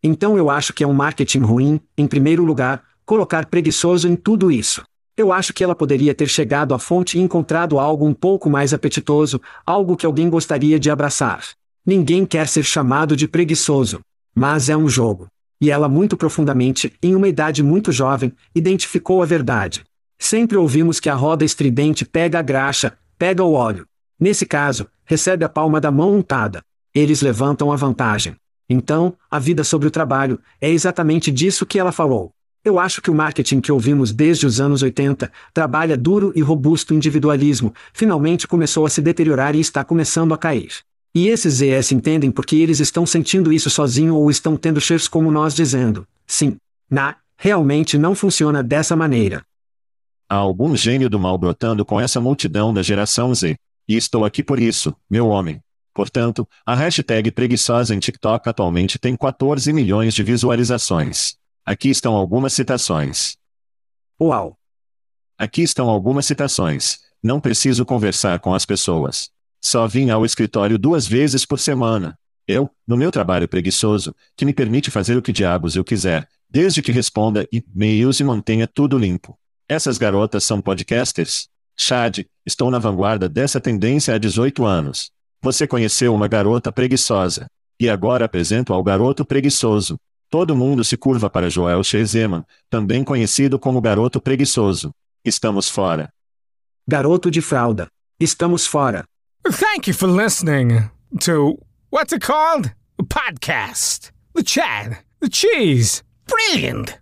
[0.00, 4.48] Então eu acho que é um marketing ruim, em primeiro lugar, colocar preguiçoso em tudo
[4.48, 4.84] isso.
[5.16, 8.72] Eu acho que ela poderia ter chegado à fonte e encontrado algo um pouco mais
[8.72, 11.44] apetitoso, algo que alguém gostaria de abraçar.
[11.84, 13.98] Ninguém quer ser chamado de preguiçoso.
[14.32, 15.26] Mas é um jogo.
[15.60, 19.82] E ela, muito profundamente, em uma idade muito jovem, identificou a verdade.
[20.20, 23.84] Sempre ouvimos que a roda estridente pega a graxa, pega o óleo.
[24.22, 26.62] Nesse caso, recebe a palma da mão untada.
[26.94, 28.36] Eles levantam a vantagem.
[28.70, 32.30] Então, a vida sobre o trabalho, é exatamente disso que ela falou.
[32.64, 36.94] Eu acho que o marketing que ouvimos desde os anos 80, trabalha duro e robusto
[36.94, 40.70] individualismo, finalmente começou a se deteriorar e está começando a cair.
[41.12, 45.32] E esses ES entendem porque eles estão sentindo isso sozinho ou estão tendo shares como
[45.32, 46.56] nós dizendo, sim,
[46.88, 49.42] na, realmente não funciona dessa maneira.
[50.28, 53.56] Há algum gênio do mal brotando com essa multidão da geração Z.
[53.88, 55.62] E estou aqui por isso, meu homem.
[55.94, 61.36] Portanto, a hashtag preguiçosa em TikTok atualmente tem 14 milhões de visualizações.
[61.64, 63.36] Aqui estão algumas citações.
[64.20, 64.58] Uau!
[65.36, 67.00] Aqui estão algumas citações.
[67.22, 69.30] Não preciso conversar com as pessoas.
[69.60, 72.18] Só vim ao escritório duas vezes por semana.
[72.48, 76.82] Eu, no meu trabalho preguiçoso, que me permite fazer o que diabos eu quiser, desde
[76.82, 79.38] que responda e-mails e mantenha tudo limpo.
[79.68, 81.48] Essas garotas são podcasters?
[81.76, 85.10] Chad, estou na vanguarda dessa tendência há 18 anos.
[85.40, 87.46] Você conheceu uma garota preguiçosa.
[87.80, 89.98] E agora apresento ao garoto preguiçoso.
[90.30, 94.90] Todo mundo se curva para Joel Shezeman, também conhecido como garoto preguiçoso.
[95.24, 96.08] Estamos fora.
[96.86, 97.88] Garoto de fralda.
[98.20, 99.04] Estamos fora.
[99.44, 100.88] Thank you for listening
[101.20, 101.58] to
[101.90, 102.72] what's it called?
[102.98, 104.12] A podcast.
[104.34, 105.02] The chat.
[105.20, 106.02] The cheese.
[106.26, 107.01] Brilliant.